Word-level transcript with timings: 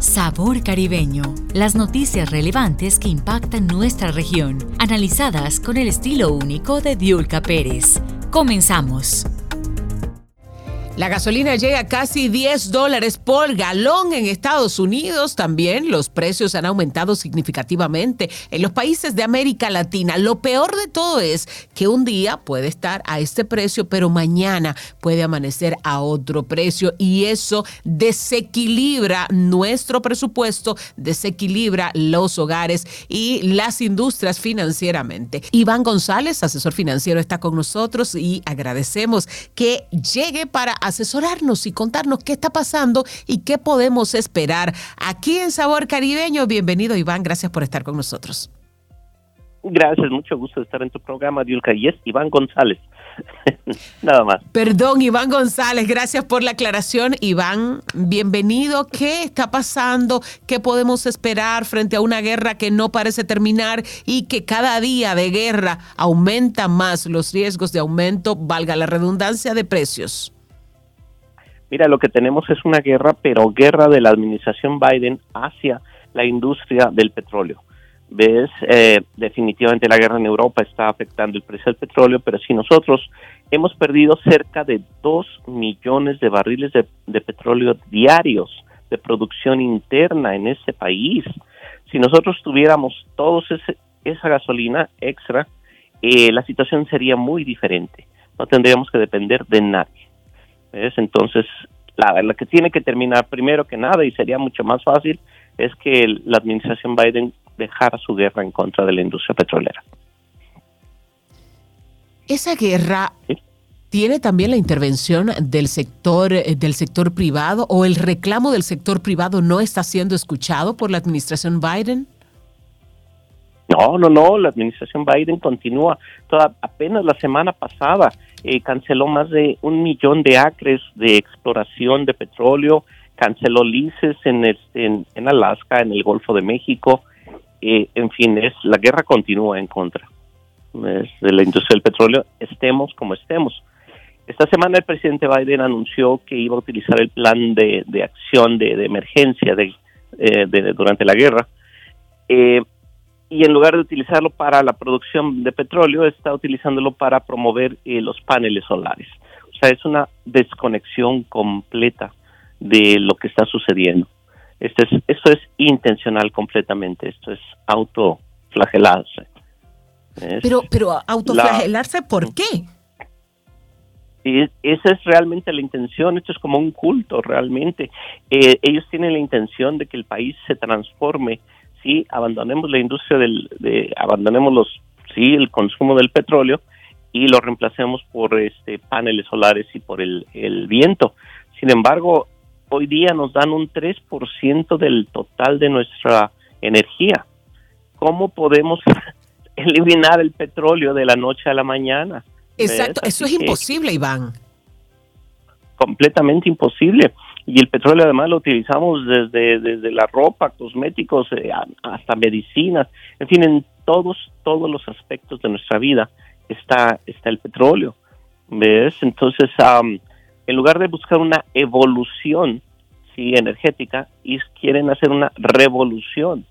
Sabor 0.00 0.62
caribeño. 0.62 1.22
Las 1.54 1.74
noticias 1.74 2.30
relevantes 2.30 2.98
que 2.98 3.08
impactan 3.08 3.66
nuestra 3.66 4.12
región, 4.12 4.58
analizadas 4.78 5.58
con 5.58 5.78
el 5.78 5.88
estilo 5.88 6.32
único 6.32 6.80
de 6.80 6.96
Diulca 6.96 7.40
Pérez. 7.40 8.00
Comenzamos. 8.30 9.24
La 10.96 11.10
gasolina 11.10 11.56
llega 11.56 11.80
a 11.80 11.86
casi 11.86 12.30
10 12.30 12.70
dólares 12.70 13.18
por 13.18 13.54
galón 13.54 14.14
en 14.14 14.24
Estados 14.24 14.78
Unidos. 14.78 15.36
También 15.36 15.90
los 15.90 16.08
precios 16.08 16.54
han 16.54 16.64
aumentado 16.64 17.16
significativamente 17.16 18.30
en 18.50 18.62
los 18.62 18.72
países 18.72 19.14
de 19.14 19.22
América 19.22 19.68
Latina. 19.68 20.16
Lo 20.16 20.40
peor 20.40 20.74
de 20.74 20.88
todo 20.88 21.20
es 21.20 21.48
que 21.74 21.86
un 21.86 22.06
día 22.06 22.38
puede 22.38 22.68
estar 22.68 23.02
a 23.04 23.20
este 23.20 23.44
precio, 23.44 23.86
pero 23.90 24.08
mañana 24.08 24.74
puede 25.02 25.22
amanecer 25.22 25.76
a 25.82 26.00
otro 26.00 26.44
precio 26.44 26.94
y 26.96 27.26
eso 27.26 27.66
desequilibra 27.84 29.28
nuestro 29.30 30.00
presupuesto, 30.00 30.78
desequilibra 30.96 31.90
los 31.92 32.38
hogares 32.38 32.86
y 33.06 33.42
las 33.42 33.82
industrias 33.82 34.40
financieramente. 34.40 35.42
Iván 35.50 35.82
González, 35.82 36.42
asesor 36.42 36.72
financiero, 36.72 37.20
está 37.20 37.38
con 37.38 37.54
nosotros 37.54 38.14
y 38.14 38.40
agradecemos 38.46 39.28
que 39.54 39.86
llegue 39.90 40.46
para 40.46 40.74
asesorarnos 40.86 41.66
y 41.66 41.72
contarnos 41.72 42.22
qué 42.24 42.32
está 42.32 42.50
pasando 42.50 43.04
y 43.26 43.38
qué 43.44 43.58
podemos 43.58 44.14
esperar 44.14 44.74
aquí 44.96 45.38
en 45.38 45.50
Sabor 45.50 45.86
Caribeño. 45.86 46.46
Bienvenido 46.46 46.96
Iván, 46.96 47.22
gracias 47.22 47.50
por 47.52 47.62
estar 47.62 47.84
con 47.84 47.96
nosotros. 47.96 48.50
Gracias, 49.68 50.10
mucho 50.10 50.36
gusto 50.38 50.60
de 50.60 50.64
estar 50.64 50.80
en 50.82 50.90
tu 50.90 51.00
programa, 51.00 51.42
Diulca. 51.42 51.74
Y 51.74 51.88
es 51.88 51.96
Iván 52.04 52.30
González. 52.30 52.78
Nada 54.02 54.22
más. 54.22 54.40
Perdón, 54.52 55.02
Iván 55.02 55.28
González, 55.28 55.88
gracias 55.88 56.24
por 56.24 56.44
la 56.44 56.52
aclaración. 56.52 57.16
Iván, 57.20 57.80
bienvenido. 57.94 58.86
¿Qué 58.86 59.24
está 59.24 59.50
pasando? 59.50 60.20
¿Qué 60.46 60.60
podemos 60.60 61.06
esperar 61.06 61.64
frente 61.64 61.96
a 61.96 62.00
una 62.00 62.20
guerra 62.20 62.56
que 62.56 62.70
no 62.70 62.92
parece 62.92 63.24
terminar 63.24 63.82
y 64.04 64.26
que 64.26 64.44
cada 64.44 64.80
día 64.80 65.16
de 65.16 65.30
guerra 65.30 65.78
aumenta 65.96 66.68
más 66.68 67.06
los 67.06 67.32
riesgos 67.32 67.72
de 67.72 67.80
aumento, 67.80 68.36
valga 68.36 68.76
la 68.76 68.86
redundancia, 68.86 69.52
de 69.52 69.64
precios? 69.64 70.35
Mira, 71.70 71.88
lo 71.88 71.98
que 71.98 72.08
tenemos 72.08 72.48
es 72.48 72.64
una 72.64 72.78
guerra, 72.78 73.14
pero 73.20 73.50
guerra 73.50 73.88
de 73.88 74.00
la 74.00 74.10
administración 74.10 74.78
Biden 74.78 75.20
hacia 75.34 75.80
la 76.14 76.24
industria 76.24 76.90
del 76.92 77.10
petróleo. 77.10 77.62
¿Ves? 78.08 78.50
Eh, 78.62 79.00
definitivamente 79.16 79.88
la 79.88 79.98
guerra 79.98 80.16
en 80.16 80.26
Europa 80.26 80.62
está 80.62 80.88
afectando 80.88 81.36
el 81.36 81.42
precio 81.42 81.72
del 81.72 81.76
petróleo, 81.76 82.20
pero 82.20 82.38
si 82.38 82.54
nosotros 82.54 83.10
hemos 83.50 83.74
perdido 83.74 84.16
cerca 84.22 84.62
de 84.62 84.80
2 85.02 85.26
millones 85.48 86.20
de 86.20 86.28
barriles 86.28 86.72
de, 86.72 87.20
petróleo 87.20 87.76
diarios 87.90 88.50
de 88.90 88.98
producción 88.98 89.60
interna 89.60 90.36
en 90.36 90.46
ese 90.46 90.72
país, 90.72 91.24
si 91.90 91.98
nosotros 91.98 92.36
tuviéramos 92.44 93.06
todos 93.16 93.44
esa 94.04 94.28
gasolina 94.28 94.88
extra, 95.00 95.48
eh, 96.00 96.30
la 96.30 96.44
situación 96.44 96.86
sería 96.86 97.16
muy 97.16 97.42
diferente. 97.42 98.06
No 98.38 98.46
tendríamos 98.46 98.88
que 98.90 98.98
depender 98.98 99.44
de 99.46 99.60
nadie. 99.62 100.08
Entonces, 100.96 101.46
la, 101.96 102.22
la 102.22 102.34
que 102.34 102.46
tiene 102.46 102.70
que 102.70 102.80
terminar 102.80 103.26
primero 103.26 103.64
que 103.64 103.76
nada, 103.76 104.04
y 104.04 104.12
sería 104.12 104.38
mucho 104.38 104.64
más 104.64 104.82
fácil, 104.84 105.18
es 105.58 105.74
que 105.76 106.06
la 106.24 106.38
administración 106.38 106.94
Biden 106.94 107.32
dejara 107.56 107.98
su 107.98 108.14
guerra 108.14 108.42
en 108.42 108.50
contra 108.50 108.84
de 108.84 108.92
la 108.92 109.00
industria 109.00 109.34
petrolera. 109.34 109.82
Esa 112.28 112.54
guerra 112.56 113.12
tiene 113.88 114.18
también 114.18 114.50
la 114.50 114.56
intervención 114.56 115.30
del 115.40 115.68
sector 115.68 116.32
eh, 116.32 116.56
del 116.56 116.74
sector 116.74 117.14
privado 117.14 117.66
o 117.68 117.84
el 117.84 117.94
reclamo 117.94 118.50
del 118.50 118.62
sector 118.62 119.00
privado 119.00 119.42
no 119.42 119.60
está 119.60 119.82
siendo 119.82 120.14
escuchado 120.14 120.76
por 120.76 120.90
la 120.90 120.98
administración 120.98 121.60
Biden. 121.60 122.06
No, 123.68 123.96
no, 123.98 124.08
no, 124.08 124.38
la 124.38 124.48
administración 124.48 125.04
Biden 125.04 125.38
continúa. 125.38 125.98
Toda, 126.28 126.52
apenas 126.60 127.04
la 127.04 127.14
semana 127.18 127.52
pasada 127.52 128.12
eh, 128.44 128.60
canceló 128.60 129.06
más 129.06 129.30
de 129.30 129.58
un 129.62 129.82
millón 129.82 130.22
de 130.22 130.38
acres 130.38 130.80
de 130.94 131.16
exploración 131.16 132.04
de 132.04 132.14
petróleo, 132.14 132.84
canceló 133.16 133.64
lices 133.64 134.16
en, 134.24 134.56
en, 134.74 135.28
Alaska, 135.28 135.80
en 135.80 135.92
el 135.92 136.02
Golfo 136.02 136.34
de 136.34 136.42
México. 136.42 137.02
Eh, 137.60 137.88
en 137.94 138.10
fin, 138.10 138.38
es 138.38 138.52
la 138.62 138.78
guerra 138.78 139.02
continúa 139.02 139.58
en 139.58 139.66
contra 139.66 140.08
de 140.72 141.32
la 141.32 141.42
industria 141.42 141.74
del 141.74 141.82
petróleo, 141.82 142.26
estemos 142.38 142.92
como 142.94 143.14
estemos. 143.14 143.62
Esta 144.26 144.46
semana 144.48 144.78
el 144.78 144.84
presidente 144.84 145.28
Biden 145.28 145.60
anunció 145.60 146.20
que 146.26 146.36
iba 146.36 146.56
a 146.56 146.58
utilizar 146.58 147.00
el 147.00 147.10
plan 147.10 147.54
de, 147.54 147.84
acción 148.02 148.58
de, 148.58 148.84
emergencia 148.84 149.54
eh, 150.18 150.46
de, 150.46 150.72
durante 150.72 151.04
la 151.04 151.14
guerra. 151.14 151.46
Eh, 152.28 152.60
y 153.28 153.44
en 153.44 153.52
lugar 153.52 153.74
de 153.74 153.80
utilizarlo 153.80 154.30
para 154.30 154.62
la 154.62 154.72
producción 154.72 155.42
de 155.42 155.52
petróleo, 155.52 156.06
está 156.06 156.32
utilizándolo 156.32 156.92
para 156.92 157.20
promover 157.20 157.76
eh, 157.84 158.00
los 158.00 158.20
paneles 158.20 158.64
solares. 158.66 159.08
O 159.48 159.58
sea, 159.58 159.70
es 159.70 159.84
una 159.84 160.08
desconexión 160.24 161.24
completa 161.24 162.12
de 162.60 162.98
lo 163.00 163.14
que 163.16 163.28
está 163.28 163.44
sucediendo. 163.46 164.06
Esto 164.60 164.84
es, 164.84 165.02
esto 165.06 165.32
es 165.32 165.38
intencional 165.58 166.30
completamente, 166.32 167.08
esto 167.08 167.32
es 167.32 167.40
autoflagelarse. 167.66 169.26
pero, 170.42 170.62
pero 170.70 170.98
autoflagelarse, 171.06 172.02
¿por 172.02 172.32
qué? 172.34 172.64
Esa 174.62 174.90
es 174.92 175.04
realmente 175.04 175.52
la 175.52 175.60
intención, 175.60 176.18
esto 176.18 176.32
es 176.32 176.38
como 176.38 176.58
un 176.58 176.72
culto 176.72 177.22
realmente. 177.22 177.90
Eh, 178.30 178.58
ellos 178.62 178.84
tienen 178.90 179.12
la 179.12 179.18
intención 179.18 179.78
de 179.78 179.86
que 179.86 179.96
el 179.96 180.04
país 180.04 180.34
se 180.48 180.56
transforme 180.56 181.40
sí 181.86 182.06
abandonemos 182.10 182.68
la 182.70 182.78
industria 182.78 183.18
del, 183.18 183.48
de, 183.60 183.92
abandonemos 183.96 184.52
los, 184.52 184.68
sí, 185.14 185.34
el 185.34 185.50
consumo 185.50 185.94
del 185.94 186.10
petróleo 186.10 186.60
y 187.12 187.28
lo 187.28 187.40
reemplacemos 187.40 188.02
por 188.12 188.38
este 188.38 188.78
paneles 188.78 189.26
solares 189.30 189.66
y 189.72 189.78
por 189.78 190.02
el, 190.02 190.26
el 190.34 190.66
viento. 190.66 191.14
Sin 191.58 191.70
embargo, 191.70 192.28
hoy 192.68 192.86
día 192.86 193.14
nos 193.14 193.32
dan 193.32 193.50
un 193.50 193.70
3% 193.70 194.76
del 194.76 195.08
total 195.12 195.58
de 195.58 195.70
nuestra 195.70 196.32
energía. 196.60 197.24
¿Cómo 197.96 198.28
podemos 198.28 198.80
eliminar 199.56 200.20
el 200.20 200.32
petróleo 200.32 200.92
de 200.92 201.06
la 201.06 201.16
noche 201.16 201.48
a 201.48 201.54
la 201.54 201.64
mañana? 201.64 202.24
Exacto, 202.58 203.00
eso 203.04 203.24
es 203.24 203.32
imposible, 203.32 203.92
Iván. 203.92 204.32
Completamente 205.76 206.48
imposible 206.48 207.12
y 207.46 207.60
el 207.60 207.68
petróleo 207.68 208.04
además 208.04 208.28
lo 208.28 208.38
utilizamos 208.38 209.06
desde, 209.06 209.60
desde 209.60 209.92
la 209.92 210.06
ropa, 210.12 210.50
cosméticos, 210.50 211.28
eh, 211.32 211.50
hasta 211.82 212.16
medicinas, 212.16 212.88
en 213.20 213.28
fin, 213.28 213.44
en 213.44 213.64
todos, 213.84 214.32
todos 214.42 214.68
los 214.68 214.86
aspectos 214.88 215.40
de 215.40 215.50
nuestra 215.50 215.78
vida 215.78 216.10
está, 216.48 216.98
está 217.06 217.30
el 217.30 217.38
petróleo. 217.38 217.94
¿Ves? 218.48 218.96
Entonces, 219.00 219.50
en 220.46 220.56
lugar 220.56 220.78
de 220.80 220.88
buscar 220.88 221.18
una 221.18 221.44
evolución 221.54 222.62
sí, 223.14 223.32
energética, 223.34 224.08
quieren 224.60 224.90
hacer 224.90 225.10
una 225.10 225.30
revolución. 225.36 226.44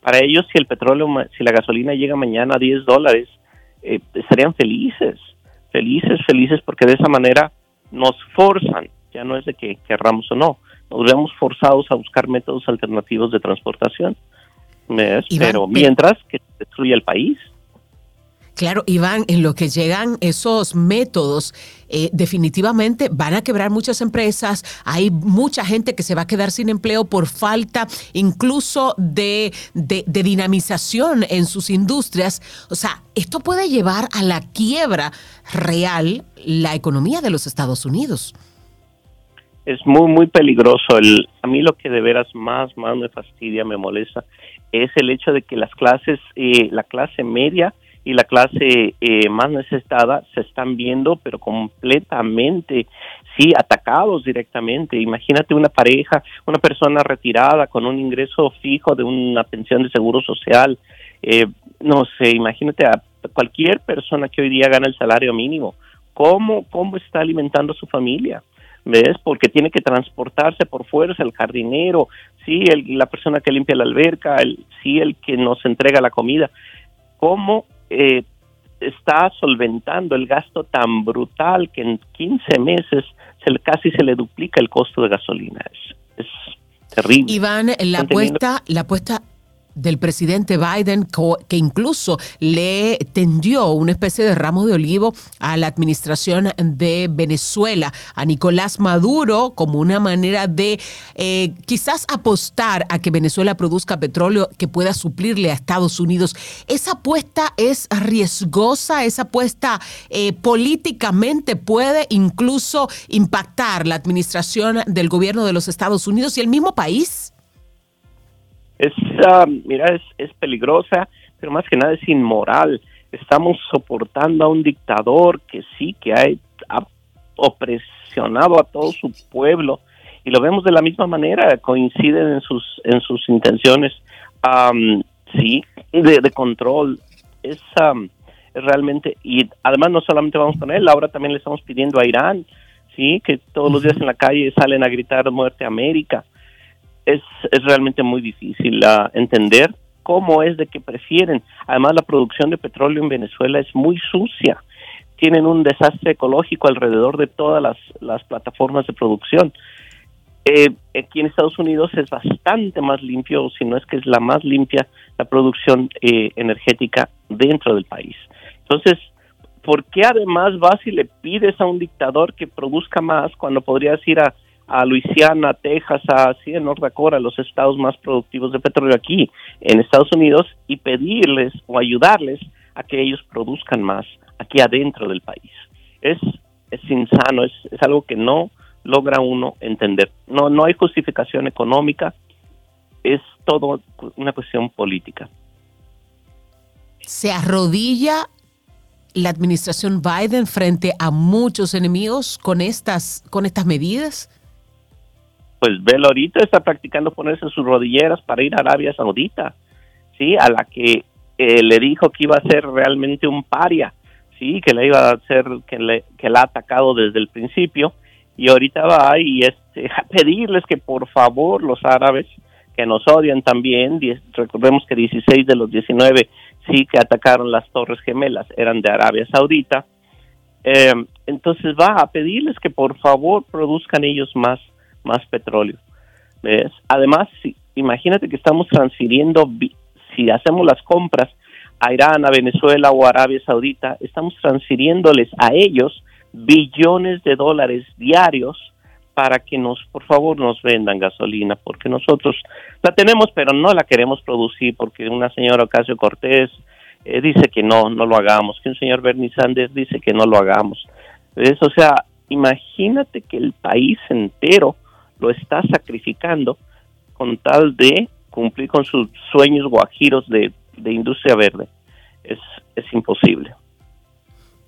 Para 0.00 0.18
ellos, 0.18 0.46
si 0.50 0.58
el 0.58 0.66
petróleo, 0.66 1.06
si 1.36 1.44
la 1.44 1.52
gasolina 1.52 1.92
llega 1.92 2.16
mañana 2.16 2.54
a 2.56 2.58
10 2.58 2.86
dólares, 2.86 3.28
eh, 3.82 4.00
estarían 4.14 4.54
felices, 4.54 5.18
felices, 5.70 6.18
felices, 6.26 6.60
porque 6.64 6.86
de 6.86 6.94
esa 6.94 7.08
manera 7.08 7.52
nos 7.90 8.16
forzan 8.34 8.88
ya 9.12 9.24
no 9.24 9.36
es 9.36 9.44
de 9.44 9.54
que 9.54 9.76
querramos 9.86 10.30
o 10.30 10.34
no, 10.34 10.58
nos 10.90 11.04
vemos 11.04 11.30
forzados 11.38 11.86
a 11.90 11.94
buscar 11.94 12.28
métodos 12.28 12.64
alternativos 12.68 13.30
de 13.30 13.40
transportación, 13.40 14.16
pero 15.38 15.66
mientras 15.68 16.14
que 16.28 16.40
destruye 16.58 16.92
el 16.92 17.02
país. 17.02 17.38
Claro, 18.56 18.82
Iván, 18.86 19.24
en 19.28 19.42
lo 19.42 19.54
que 19.54 19.70
llegan 19.70 20.18
esos 20.20 20.74
métodos, 20.74 21.54
eh, 21.88 22.10
definitivamente 22.12 23.08
van 23.10 23.32
a 23.32 23.42
quebrar 23.42 23.70
muchas 23.70 24.02
empresas. 24.02 24.64
Hay 24.84 25.10
mucha 25.10 25.64
gente 25.64 25.94
que 25.94 26.02
se 26.02 26.14
va 26.14 26.22
a 26.22 26.26
quedar 26.26 26.50
sin 26.50 26.68
empleo 26.68 27.04
por 27.06 27.26
falta 27.26 27.86
incluso 28.12 28.94
de, 28.98 29.54
de, 29.72 30.04
de 30.06 30.22
dinamización 30.22 31.24
en 31.30 31.46
sus 31.46 31.70
industrias. 31.70 32.42
O 32.68 32.74
sea, 32.74 33.02
esto 33.14 33.40
puede 33.40 33.70
llevar 33.70 34.08
a 34.12 34.22
la 34.22 34.42
quiebra 34.42 35.12
real 35.54 36.24
la 36.44 36.74
economía 36.74 37.22
de 37.22 37.30
los 37.30 37.46
Estados 37.46 37.86
Unidos 37.86 38.34
es 39.72 39.86
muy, 39.86 40.08
muy 40.08 40.26
peligroso. 40.26 40.98
El, 40.98 41.28
a 41.42 41.46
mí 41.46 41.62
lo 41.62 41.72
que 41.74 41.88
de 41.88 42.00
veras 42.00 42.26
más, 42.34 42.76
más 42.76 42.96
me 42.96 43.08
fastidia, 43.08 43.64
me 43.64 43.76
molesta, 43.76 44.24
es 44.72 44.90
el 44.96 45.10
hecho 45.10 45.32
de 45.32 45.42
que 45.42 45.56
las 45.56 45.70
clases, 45.74 46.18
eh, 46.34 46.68
la 46.70 46.82
clase 46.82 47.22
media 47.22 47.72
y 48.04 48.14
la 48.14 48.24
clase 48.24 48.94
eh, 49.00 49.28
más 49.28 49.50
necesitada 49.50 50.24
se 50.34 50.40
están 50.40 50.76
viendo, 50.76 51.16
pero 51.16 51.38
completamente, 51.38 52.86
sí, 53.36 53.52
atacados 53.56 54.24
directamente. 54.24 54.98
Imagínate 54.98 55.54
una 55.54 55.68
pareja, 55.68 56.22
una 56.46 56.58
persona 56.58 57.02
retirada 57.02 57.66
con 57.66 57.86
un 57.86 57.98
ingreso 57.98 58.52
fijo 58.62 58.94
de 58.94 59.04
una 59.04 59.44
pensión 59.44 59.82
de 59.82 59.90
seguro 59.90 60.20
social. 60.22 60.78
Eh, 61.22 61.46
no 61.80 62.04
sé, 62.18 62.30
imagínate 62.30 62.86
a 62.86 63.02
cualquier 63.32 63.80
persona 63.80 64.28
que 64.28 64.42
hoy 64.42 64.48
día 64.48 64.68
gana 64.68 64.88
el 64.88 64.96
salario 64.96 65.32
mínimo. 65.34 65.74
¿Cómo, 66.14 66.64
cómo 66.70 66.96
está 66.96 67.20
alimentando 67.20 67.72
a 67.72 67.76
su 67.76 67.86
familia? 67.86 68.42
¿Ves? 68.84 69.16
Porque 69.22 69.48
tiene 69.48 69.70
que 69.70 69.80
transportarse 69.80 70.66
por 70.66 70.86
fuerza 70.86 71.22
el 71.22 71.32
jardinero, 71.32 72.08
sí, 72.44 72.64
el, 72.70 72.98
la 72.98 73.06
persona 73.06 73.40
que 73.40 73.52
limpia 73.52 73.76
la 73.76 73.84
alberca, 73.84 74.36
el, 74.36 74.64
sí, 74.82 74.98
el 74.98 75.16
que 75.16 75.36
nos 75.36 75.64
entrega 75.64 76.00
la 76.00 76.10
comida. 76.10 76.50
¿Cómo 77.18 77.66
eh, 77.90 78.24
está 78.80 79.30
solventando 79.38 80.14
el 80.14 80.26
gasto 80.26 80.64
tan 80.64 81.04
brutal 81.04 81.70
que 81.70 81.82
en 81.82 82.00
15 82.12 82.58
meses 82.58 83.04
se 83.44 83.58
casi 83.58 83.90
se 83.90 84.04
le 84.04 84.14
duplica 84.14 84.60
el 84.60 84.68
costo 84.68 85.02
de 85.02 85.08
gasolina? 85.08 85.60
Es, 85.70 86.24
es 86.24 86.94
terrible. 86.94 87.32
Iván, 87.32 87.70
la 87.78 88.00
apuesta, 88.00 88.62
la 88.66 88.80
apuesta 88.80 89.22
del 89.74 89.98
presidente 89.98 90.58
Biden, 90.58 91.06
que 91.48 91.56
incluso 91.56 92.18
le 92.38 92.98
tendió 93.12 93.70
una 93.70 93.92
especie 93.92 94.24
de 94.24 94.34
ramo 94.34 94.66
de 94.66 94.74
olivo 94.74 95.14
a 95.38 95.56
la 95.56 95.66
administración 95.66 96.52
de 96.56 97.08
Venezuela, 97.10 97.92
a 98.14 98.24
Nicolás 98.24 98.80
Maduro, 98.80 99.54
como 99.54 99.78
una 99.78 100.00
manera 100.00 100.46
de 100.46 100.80
eh, 101.14 101.54
quizás 101.66 102.06
apostar 102.12 102.86
a 102.88 102.98
que 102.98 103.10
Venezuela 103.10 103.56
produzca 103.56 104.00
petróleo 104.00 104.48
que 104.56 104.68
pueda 104.68 104.94
suplirle 104.94 105.50
a 105.50 105.54
Estados 105.54 106.00
Unidos. 106.00 106.34
¿Esa 106.66 106.92
apuesta 106.92 107.52
es 107.56 107.88
riesgosa? 107.90 109.04
¿Esa 109.04 109.22
apuesta 109.22 109.80
eh, 110.08 110.32
políticamente 110.32 111.56
puede 111.56 112.06
incluso 112.10 112.88
impactar 113.08 113.86
la 113.86 113.94
administración 113.94 114.80
del 114.86 115.08
gobierno 115.08 115.44
de 115.44 115.52
los 115.52 115.68
Estados 115.68 116.06
Unidos 116.06 116.36
y 116.38 116.40
el 116.40 116.48
mismo 116.48 116.74
país? 116.74 117.29
Es, 118.80 118.94
ah, 119.26 119.44
mira, 119.46 119.94
es, 119.94 120.00
es 120.16 120.32
peligrosa, 120.34 121.06
pero 121.38 121.52
más 121.52 121.66
que 121.68 121.76
nada 121.76 121.92
es 121.92 122.08
inmoral. 122.08 122.80
Estamos 123.12 123.58
soportando 123.70 124.42
a 124.42 124.48
un 124.48 124.62
dictador 124.62 125.42
que 125.42 125.62
sí, 125.76 125.94
que 126.00 126.14
ha, 126.14 126.86
opresionado 127.36 128.58
a 128.58 128.64
todo 128.64 128.92
su 128.92 129.10
pueblo 129.30 129.80
y 130.24 130.30
lo 130.30 130.40
vemos 130.40 130.62
de 130.64 130.72
la 130.72 130.82
misma 130.82 131.06
manera, 131.06 131.56
coinciden 131.58 132.34
en 132.34 132.40
sus, 132.42 132.62
en 132.84 133.00
sus 133.00 133.26
intenciones, 133.28 133.92
sí, 135.34 135.62
de, 135.92 136.30
control. 136.30 136.98
Es, 137.42 137.58
es 138.54 138.64
realmente, 138.64 139.16
y 139.22 139.48
además 139.62 139.90
no 139.90 140.00
solamente 140.00 140.38
vamos 140.38 140.56
con 140.58 140.70
él, 140.70 140.88
ahora 140.88 141.08
también 141.08 141.32
le 141.32 141.38
estamos 141.38 141.62
pidiendo 141.62 142.00
a 142.00 142.06
Irán, 142.06 142.46
sí, 142.96 143.22
que 143.24 143.38
todos 143.52 143.72
los 143.72 143.82
días 143.82 143.96
en 143.98 144.06
la 144.06 144.14
calle 144.14 144.52
salen 144.58 144.84
a 144.84 144.88
gritar 144.88 145.30
muerte 145.30 145.64
a 145.64 145.68
América 145.68 146.24
es, 147.06 147.22
es 147.50 147.64
realmente 147.64 148.02
muy 148.02 148.20
difícil 148.20 148.80
entender 149.12 149.74
cómo 150.02 150.42
es 150.42 150.56
de 150.56 150.66
que 150.66 150.80
prefieren. 150.80 151.42
Además, 151.66 151.92
la 151.94 152.02
producción 152.02 152.50
de 152.50 152.58
petróleo 152.58 153.02
en 153.02 153.08
Venezuela 153.08 153.58
es 153.58 153.74
muy 153.74 153.98
sucia. 154.10 154.62
Tienen 155.16 155.46
un 155.46 155.62
desastre 155.62 156.12
ecológico 156.12 156.68
alrededor 156.68 157.16
de 157.16 157.26
todas 157.26 157.62
las, 157.62 157.76
las 158.00 158.24
plataformas 158.24 158.86
de 158.86 158.92
producción. 158.92 159.52
Eh, 160.44 160.68
aquí 160.98 161.20
en 161.20 161.26
Estados 161.26 161.58
Unidos 161.58 161.90
es 161.94 162.08
bastante 162.08 162.80
más 162.80 163.02
limpio, 163.02 163.50
si 163.50 163.64
no 163.64 163.76
es 163.76 163.84
que 163.84 163.98
es 163.98 164.06
la 164.06 164.20
más 164.20 164.42
limpia, 164.42 164.86
la 165.18 165.26
producción 165.26 165.90
eh, 166.00 166.30
energética 166.36 167.10
dentro 167.28 167.74
del 167.74 167.84
país. 167.84 168.16
Entonces, 168.62 168.98
¿por 169.62 169.84
qué 169.84 170.02
además 170.04 170.58
vas 170.58 170.84
y 170.86 170.92
le 170.92 171.04
pides 171.04 171.60
a 171.60 171.66
un 171.66 171.78
dictador 171.78 172.34
que 172.34 172.46
produzca 172.46 173.02
más 173.02 173.30
cuando 173.36 173.60
podrías 173.60 174.00
ir 174.08 174.18
a 174.18 174.34
a 174.70 174.84
Luisiana, 174.84 175.52
Texas, 175.52 176.00
a 176.08 176.32
sí, 176.44 176.52
North 176.52 176.80
Dakota, 176.80 177.18
los 177.18 177.36
estados 177.40 177.76
más 177.76 177.96
productivos 177.96 178.52
de 178.52 178.60
petróleo 178.60 178.94
aquí 178.94 179.28
en 179.60 179.80
Estados 179.80 180.08
Unidos 180.14 180.46
y 180.68 180.76
pedirles 180.76 181.52
o 181.66 181.76
ayudarles 181.76 182.38
a 182.76 182.84
que 182.84 183.02
ellos 183.02 183.20
produzcan 183.32 183.82
más 183.82 184.06
aquí 184.38 184.60
adentro 184.60 185.08
del 185.08 185.22
país. 185.22 185.50
Es, 186.00 186.18
es 186.70 186.80
insano, 186.88 187.42
es, 187.42 187.52
es 187.72 187.82
algo 187.82 188.02
que 188.02 188.14
no 188.14 188.52
logra 188.84 189.20
uno 189.20 189.54
entender. 189.58 190.12
No, 190.28 190.48
no 190.48 190.64
hay 190.64 190.74
justificación 190.74 191.48
económica, 191.48 192.14
es 193.02 193.20
todo 193.44 193.80
una 194.14 194.32
cuestión 194.32 194.70
política. 194.70 195.28
¿Se 197.00 197.32
arrodilla 197.32 198.28
la 199.14 199.30
administración 199.30 200.00
Biden 200.00 200.46
frente 200.46 200.92
a 201.00 201.10
muchos 201.10 201.74
enemigos 201.74 202.38
con 202.38 202.60
estas, 202.60 203.24
con 203.30 203.46
estas 203.46 203.66
medidas? 203.66 204.30
Pues 205.60 205.84
Bel 205.84 206.04
ahorita 206.04 206.42
está 206.42 206.60
practicando 206.60 207.10
ponerse 207.10 207.48
sus 207.50 207.64
rodilleras 207.64 208.20
para 208.22 208.42
ir 208.42 208.54
a 208.54 208.60
Arabia 208.60 208.94
Saudita, 208.94 209.54
¿sí? 210.16 210.34
A 210.34 210.48
la 210.48 210.64
que 210.64 211.04
eh, 211.36 211.62
le 211.62 211.78
dijo 211.78 212.08
que 212.08 212.24
iba 212.24 212.36
a 212.36 212.48
ser 212.48 212.66
realmente 212.66 213.26
un 213.26 213.44
paria, 213.44 213.92
¿sí? 214.38 214.62
Que 214.62 214.72
le 214.72 214.86
iba 214.86 215.10
a 215.10 215.12
hacer, 215.12 215.44
que, 215.68 215.78
le, 215.78 216.04
que 216.16 216.30
la 216.30 216.40
ha 216.40 216.44
atacado 216.44 216.94
desde 216.94 217.18
el 217.18 217.28
principio, 217.28 217.92
y 218.38 218.48
ahorita 218.48 218.86
va 218.86 219.18
y 219.18 219.40
este, 219.40 219.86
a 219.96 220.02
pedirles 220.04 220.64
que 220.66 220.78
por 220.78 221.06
favor 221.08 221.62
los 221.62 221.78
árabes, 221.84 222.26
que 222.74 222.86
nos 222.86 223.06
odian 223.06 223.42
también, 223.42 224.00
recordemos 224.32 224.86
que 224.88 224.94
16 224.94 225.46
de 225.46 225.56
los 225.56 225.70
19 225.70 226.30
sí 226.70 226.86
que 226.86 226.98
atacaron 226.98 227.50
las 227.50 227.68
Torres 227.70 228.00
Gemelas 228.00 228.46
eran 228.56 228.80
de 228.80 228.90
Arabia 228.90 229.26
Saudita, 229.30 229.84
eh, 230.64 230.94
entonces 231.26 231.74
va 231.78 231.96
a 232.00 232.10
pedirles 232.10 232.58
que 232.60 232.70
por 232.70 232.96
favor 232.98 233.44
produzcan 233.50 234.04
ellos 234.04 234.30
más 234.34 234.58
más 235.04 235.24
petróleo. 235.26 235.76
¿ves? 236.42 236.72
Además, 236.88 237.28
si, 237.42 237.56
imagínate 237.74 238.28
que 238.28 238.36
estamos 238.36 238.68
transfiriendo, 238.68 239.48
si 240.14 240.30
hacemos 240.30 240.66
las 240.66 240.82
compras 240.82 241.28
a 241.78 241.92
Irán, 241.92 242.24
a 242.26 242.30
Venezuela 242.30 242.90
o 242.90 243.04
a 243.04 243.10
Arabia 243.10 243.40
Saudita, 243.44 243.96
estamos 244.00 244.34
transfiriéndoles 244.40 245.28
a 245.38 245.50
ellos 245.54 246.02
billones 246.32 247.22
de 247.24 247.36
dólares 247.36 247.86
diarios 247.96 248.56
para 249.14 249.40
que 249.40 249.58
nos, 249.58 249.78
por 249.90 250.04
favor, 250.04 250.38
nos 250.38 250.62
vendan 250.62 250.98
gasolina, 250.98 251.56
porque 251.56 251.88
nosotros 251.88 252.36
la 252.82 252.92
tenemos, 252.92 253.26
pero 253.34 253.52
no 253.52 253.72
la 253.72 253.82
queremos 253.82 254.22
producir, 254.22 254.76
porque 254.76 255.08
una 255.08 255.30
señora 255.30 255.64
Ocasio 255.64 255.96
Cortés 255.96 256.50
eh, 257.04 257.20
dice 257.20 257.48
que 257.52 257.62
no, 257.62 257.90
no 257.90 258.06
lo 258.06 258.16
hagamos, 258.16 258.60
que 258.62 258.68
un 258.68 258.76
señor 258.76 259.00
Bernie 259.00 259.32
Sanders 259.34 259.74
dice 259.74 260.00
que 260.00 260.12
no 260.12 260.24
lo 260.24 260.38
hagamos. 260.38 260.86
¿Ves? 261.34 261.58
O 261.60 261.70
sea, 261.70 262.04
imagínate 262.28 263.22
que 263.22 263.36
el 263.36 263.52
país 263.52 263.98
entero 264.08 264.76
lo 265.20 265.30
está 265.30 265.62
sacrificando 265.70 266.58
con 267.12 267.36
tal 267.38 267.76
de 267.76 268.08
cumplir 268.30 268.68
con 268.68 268.84
sus 268.84 269.08
sueños 269.32 269.68
guajiros 269.68 270.28
de, 270.28 270.52
de 270.76 270.92
industria 270.92 271.36
verde. 271.36 271.68
Es, 272.24 272.38
es 272.76 272.84
imposible. 272.92 273.54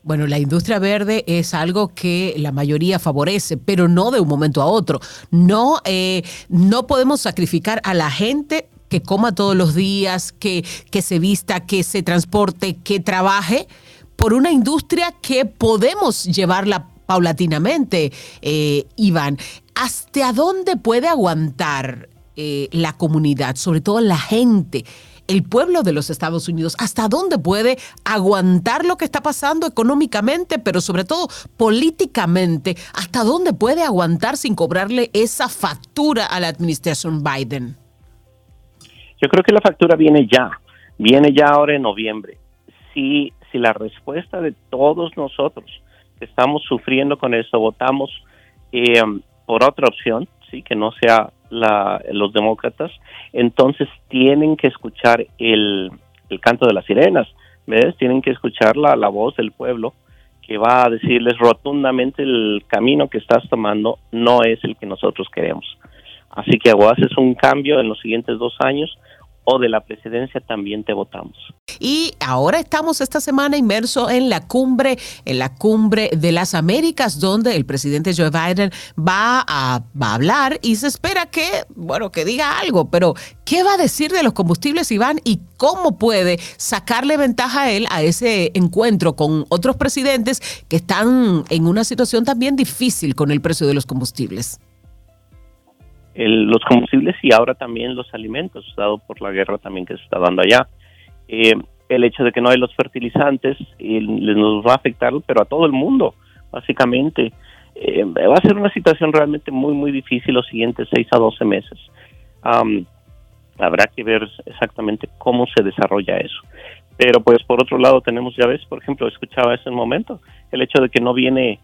Bueno, 0.05 0.27
la 0.27 0.39
industria 0.39 0.81
verde 0.81 1.23
es 1.29 1.55
algo 1.55 1.95
que 1.95 2.35
la 2.37 2.51
mayoría 2.51 2.99
favorece, 2.99 3.57
pero 3.57 3.87
no 3.87 4.11
de 4.11 4.19
un 4.19 4.27
momento 4.27 4.61
a 4.61 4.67
otro. 4.67 4.99
No, 5.31 5.79
eh, 5.85 6.23
no 6.49 6.89
podemos 6.89 7.21
sacrificar 7.21 7.81
a 7.85 7.95
la 7.95 8.11
gente 8.11 8.69
que 8.89 9.01
coma 9.01 9.35
todos 9.35 9.55
los 9.55 9.75
días, 9.75 10.33
que, 10.33 10.65
que 10.91 11.03
se 11.03 11.19
vista, 11.21 11.61
que 11.61 11.85
se 11.85 12.03
transporte, 12.03 12.77
que 12.83 12.99
trabaje, 13.01 13.69
por 14.17 14.35
una 14.35 14.51
industria 14.51 15.15
que 15.23 15.47
podemos 15.47 16.25
llevarla 16.25 16.89
paulatinamente, 17.07 18.13
eh, 18.43 18.85
Iván. 18.97 19.39
¿Hasta 19.75 20.33
dónde 20.33 20.76
puede 20.76 21.09
aguantar 21.09 22.09
eh, 22.37 22.69
la 22.73 22.93
comunidad, 22.95 23.57
sobre 23.57 23.81
todo 23.81 24.00
la 24.00 24.19
gente? 24.19 24.85
el 25.29 25.43
pueblo 25.45 25.83
de 25.83 25.93
los 25.93 26.11
Estados 26.11 26.49
Unidos, 26.49 26.76
hasta 26.79 27.09
dónde 27.09 27.38
puede 27.38 27.76
aguantar 28.05 28.85
lo 28.85 28.97
que 28.97 29.05
está 29.05 29.23
pasando 29.23 29.67
económicamente, 29.67 30.59
pero 30.59 30.81
sobre 30.81 31.05
todo 31.05 31.29
políticamente, 31.57 32.75
hasta 32.95 33.25
dónde 33.25 33.52
puede 33.52 33.83
aguantar 33.83 34.37
sin 34.37 34.55
cobrarle 34.55 35.11
esa 35.12 35.49
factura 35.49 36.26
a 36.26 36.41
la 36.41 36.49
administración 36.49 37.23
Biden. 37.23 37.76
Yo 39.21 39.29
creo 39.29 39.45
que 39.45 39.52
la 39.52 39.61
factura 39.61 39.97
viene 39.97 40.26
ya, 40.31 40.50
viene 40.99 41.33
ya 41.33 41.47
ahora 41.47 41.76
en 41.76 41.83
noviembre. 41.83 42.38
Si, 42.93 43.33
si 43.50 43.59
la 43.59 43.73
respuesta 43.73 44.41
de 44.41 44.52
todos 44.71 45.17
nosotros 45.17 45.71
que 46.19 46.25
estamos 46.25 46.62
sufriendo 46.69 47.17
con 47.17 47.33
eso 47.33 47.59
votamos 47.59 48.11
eh, 48.73 49.00
por 49.47 49.65
otra 49.65 49.87
opción, 49.89 50.29
sí, 50.51 50.63
que 50.63 50.75
no 50.75 50.93
sea 50.93 51.31
la, 51.51 52.01
los 52.13 52.33
demócratas, 52.33 52.91
entonces 53.33 53.89
tienen 54.09 54.57
que 54.57 54.69
escuchar 54.69 55.27
el, 55.39 55.91
el 56.29 56.41
canto 56.41 56.67
de 56.67 56.75
las 56.75 56.85
sirenas, 56.87 57.29
¿ves? 57.67 57.97
Tienen 57.97 58.23
que 58.23 58.31
escuchar 58.31 58.77
la, 58.77 58.97
la 58.97 59.09
voz 59.09 59.37
del 59.37 59.53
pueblo 59.53 59.95
que 60.43 60.59
va 60.59 60.85
a 60.85 60.91
decirles 60.91 61.39
rotundamente 61.39 62.23
el 62.23 62.65
camino 62.67 63.09
que 63.09 63.19
estás 63.19 63.49
tomando 63.49 63.99
no 64.11 64.43
es 64.43 64.63
el 64.65 64.77
que 64.77 64.87
nosotros 64.87 65.29
queremos. 65.33 65.65
Así 66.31 66.59
que 66.59 66.73
o 66.73 66.91
haces 66.91 67.17
un 67.17 67.35
cambio 67.35 67.79
en 67.79 67.89
los 67.89 68.01
siguientes 68.01 68.39
dos 68.39 68.57
años 68.61 68.99
o 69.45 69.59
de 69.59 69.69
la 69.69 69.81
presidencia 69.81 70.41
también 70.41 70.85
te 70.85 70.93
votamos. 70.93 71.37
Y 71.81 72.13
ahora 72.21 72.61
estamos 72.61 73.01
esta 73.01 73.21
semana 73.21 73.57
inmersos 73.57 74.11
en 74.11 74.29
la 74.29 74.47
cumbre, 74.47 74.99
en 75.25 75.39
la 75.39 75.55
cumbre 75.55 76.11
de 76.17 76.33
las 76.33 76.55
Américas, 76.55 77.19
donde 77.19 77.57
el 77.57 77.65
presidente 77.65 78.15
Joe 78.17 78.31
Biden 78.31 78.71
va 78.99 79.45
a, 79.47 79.83
va 80.01 80.09
a 80.09 80.15
hablar 80.15 80.59
y 80.63 80.77
se 80.77 80.87
espera 80.87 81.27
que, 81.27 81.49
bueno, 81.75 82.13
que 82.13 82.25
diga 82.25 82.59
algo, 82.59 82.91
pero 82.91 83.15
¿qué 83.45 83.63
va 83.63 83.75
a 83.75 83.77
decir 83.79 84.13
de 84.13 84.23
los 84.23 84.33
combustibles, 84.33 84.93
Iván? 84.93 85.21
¿Y 85.25 85.41
cómo 85.57 85.99
puede 85.99 86.39
sacarle 86.57 87.17
ventaja 87.17 87.63
a 87.63 87.71
él 87.73 87.87
a 87.91 88.03
ese 88.03 88.53
encuentro 88.55 89.17
con 89.17 89.47
otros 89.49 89.77
presidentes 89.77 90.41
que 90.69 90.77
están 90.77 91.45
en 91.49 91.67
una 91.67 91.85
situación 91.85 92.25
también 92.25 92.57
difícil 92.57 93.15
con 93.15 93.31
el 93.31 93.41
precio 93.41 93.67
de 93.67 93.75
los 93.75 93.87
combustibles? 93.87 94.61
Los 96.14 96.62
combustibles 96.64 97.16
y 97.23 97.33
ahora 97.33 97.54
también 97.54 97.95
los 97.95 98.12
alimentos, 98.12 98.64
dado 98.76 98.99
por 98.99 99.21
la 99.21 99.31
guerra 99.31 99.59
también 99.59 99.87
que 99.87 99.97
se 99.97 100.02
está 100.02 100.19
dando 100.19 100.42
allá. 100.42 100.69
Eh, 101.28 101.54
el 101.88 102.04
hecho 102.04 102.25
de 102.25 102.33
que 102.33 102.40
no 102.40 102.50
hay 102.50 102.59
los 102.59 102.75
fertilizantes 102.75 103.59
nos 103.78 104.64
va 104.64 104.73
a 104.73 104.76
afectar, 104.76 105.12
pero 105.26 105.42
a 105.42 105.47
todo 105.47 105.66
el 105.66 105.73
mundo, 105.73 106.14
básicamente. 106.50 107.33
Eh, 107.75 108.04
va 108.04 108.35
a 108.35 108.47
ser 108.47 108.57
una 108.57 108.71
situación 108.73 109.12
realmente 109.12 109.50
muy, 109.50 109.73
muy 109.73 109.92
difícil 109.92 110.35
los 110.35 110.47
siguientes 110.47 110.88
6 110.92 111.09
a 111.11 111.19
12 111.19 111.45
meses. 111.45 111.78
habrá 113.59 113.87
que 113.87 114.02
ver 114.02 114.28
exactamente 114.47 115.09
cómo 115.19 115.47
se 115.54 115.62
desarrolla 115.62 116.16
eso. 116.19 116.40
Pero 116.97 117.21
pues 117.21 117.42
por 117.45 117.62
otro 117.62 117.78
lado 117.78 118.00
tenemos, 118.00 118.37
ya 118.37 118.47
ves, 118.47 118.64
por 118.66 118.83
ejemplo, 118.83 119.09
escuchaba 119.09 119.54
ese 119.54 119.71
momento, 119.71 120.21
el 120.50 120.62
hecho 120.62 120.81
de 120.83 120.88
que 120.88 121.00
no 121.00 121.14
viene 121.14 121.61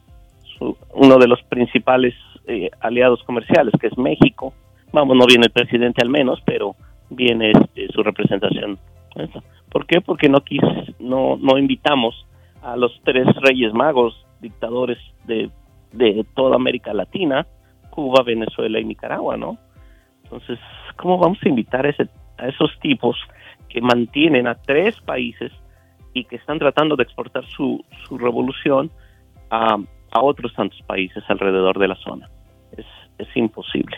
uno 0.94 1.18
de 1.18 1.28
los 1.28 1.42
principales 1.44 2.14
eh, 2.48 2.70
aliados 2.80 3.22
comerciales, 3.22 3.72
que 3.80 3.86
es 3.86 3.96
México. 3.96 4.52
Vamos, 4.92 5.16
no 5.16 5.26
viene 5.26 5.46
el 5.46 5.52
presidente 5.52 6.02
al 6.02 6.10
menos, 6.10 6.40
pero 6.44 6.74
viene 7.10 7.52
este, 7.52 7.88
su 7.92 8.02
representación. 8.02 8.78
¿Por 9.70 9.86
qué? 9.86 10.00
Porque 10.00 10.28
no, 10.28 10.40
quis, 10.40 10.62
no, 10.98 11.36
no 11.36 11.58
invitamos 11.58 12.26
a 12.62 12.76
los 12.76 13.00
tres 13.04 13.26
reyes 13.42 13.72
magos, 13.72 14.26
dictadores 14.40 14.98
de, 15.26 15.50
de 15.92 16.24
toda 16.34 16.56
América 16.56 16.92
Latina, 16.92 17.46
Cuba, 17.90 18.22
Venezuela 18.22 18.80
y 18.80 18.84
Nicaragua, 18.84 19.36
¿no? 19.36 19.58
Entonces, 20.24 20.58
¿cómo 20.96 21.18
vamos 21.18 21.38
a 21.44 21.48
invitar 21.48 21.86
a, 21.86 21.90
ese, 21.90 22.08
a 22.36 22.48
esos 22.48 22.70
tipos 22.80 23.16
que 23.68 23.80
mantienen 23.80 24.46
a 24.46 24.54
tres 24.54 24.98
países 25.00 25.52
y 26.14 26.24
que 26.24 26.36
están 26.36 26.58
tratando 26.58 26.96
de 26.96 27.02
exportar 27.02 27.44
su, 27.46 27.84
su 28.06 28.18
revolución 28.18 28.90
a, 29.50 29.76
a 30.10 30.22
otros 30.22 30.54
tantos 30.54 30.80
países 30.82 31.22
alrededor 31.28 31.78
de 31.78 31.88
la 31.88 31.96
zona. 31.96 32.28
Es, 32.78 33.26
imposible. 33.34 33.96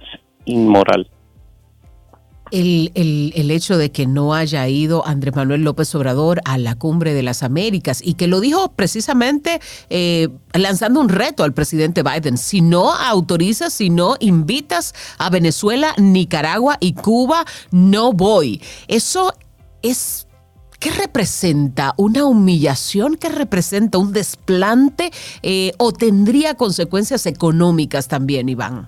Es 0.00 0.20
inmoral. 0.44 1.10
El, 2.50 2.92
el, 2.94 3.32
el, 3.36 3.50
hecho 3.50 3.76
de 3.76 3.92
que 3.92 4.06
no 4.06 4.32
haya 4.32 4.66
ido 4.68 5.06
Andrés 5.06 5.36
Manuel 5.36 5.64
López 5.64 5.94
Obrador 5.94 6.40
a 6.46 6.56
la 6.56 6.76
cumbre 6.76 7.12
de 7.12 7.22
las 7.22 7.42
Américas 7.42 8.00
y 8.02 8.14
que 8.14 8.26
lo 8.26 8.40
dijo 8.40 8.72
precisamente 8.72 9.60
eh, 9.90 10.28
lanzando 10.54 11.00
un 11.00 11.10
reto 11.10 11.44
al 11.44 11.52
presidente 11.52 12.02
Biden. 12.02 12.38
Si 12.38 12.62
no 12.62 12.94
autorizas, 12.94 13.74
si 13.74 13.90
no 13.90 14.16
invitas 14.20 14.94
a 15.18 15.28
Venezuela, 15.28 15.92
Nicaragua 15.98 16.78
y 16.80 16.94
Cuba, 16.94 17.44
no 17.70 18.12
voy. 18.14 18.62
Eso 18.86 19.34
es 19.82 20.27
¿Qué 20.80 20.90
representa? 20.90 21.92
¿Una 21.96 22.24
humillación? 22.24 23.16
¿Qué 23.20 23.28
representa? 23.28 23.98
¿Un 23.98 24.12
desplante? 24.12 25.10
Eh, 25.42 25.72
¿O 25.78 25.90
tendría 25.92 26.54
consecuencias 26.54 27.26
económicas 27.26 28.06
también, 28.06 28.48
Iván? 28.48 28.86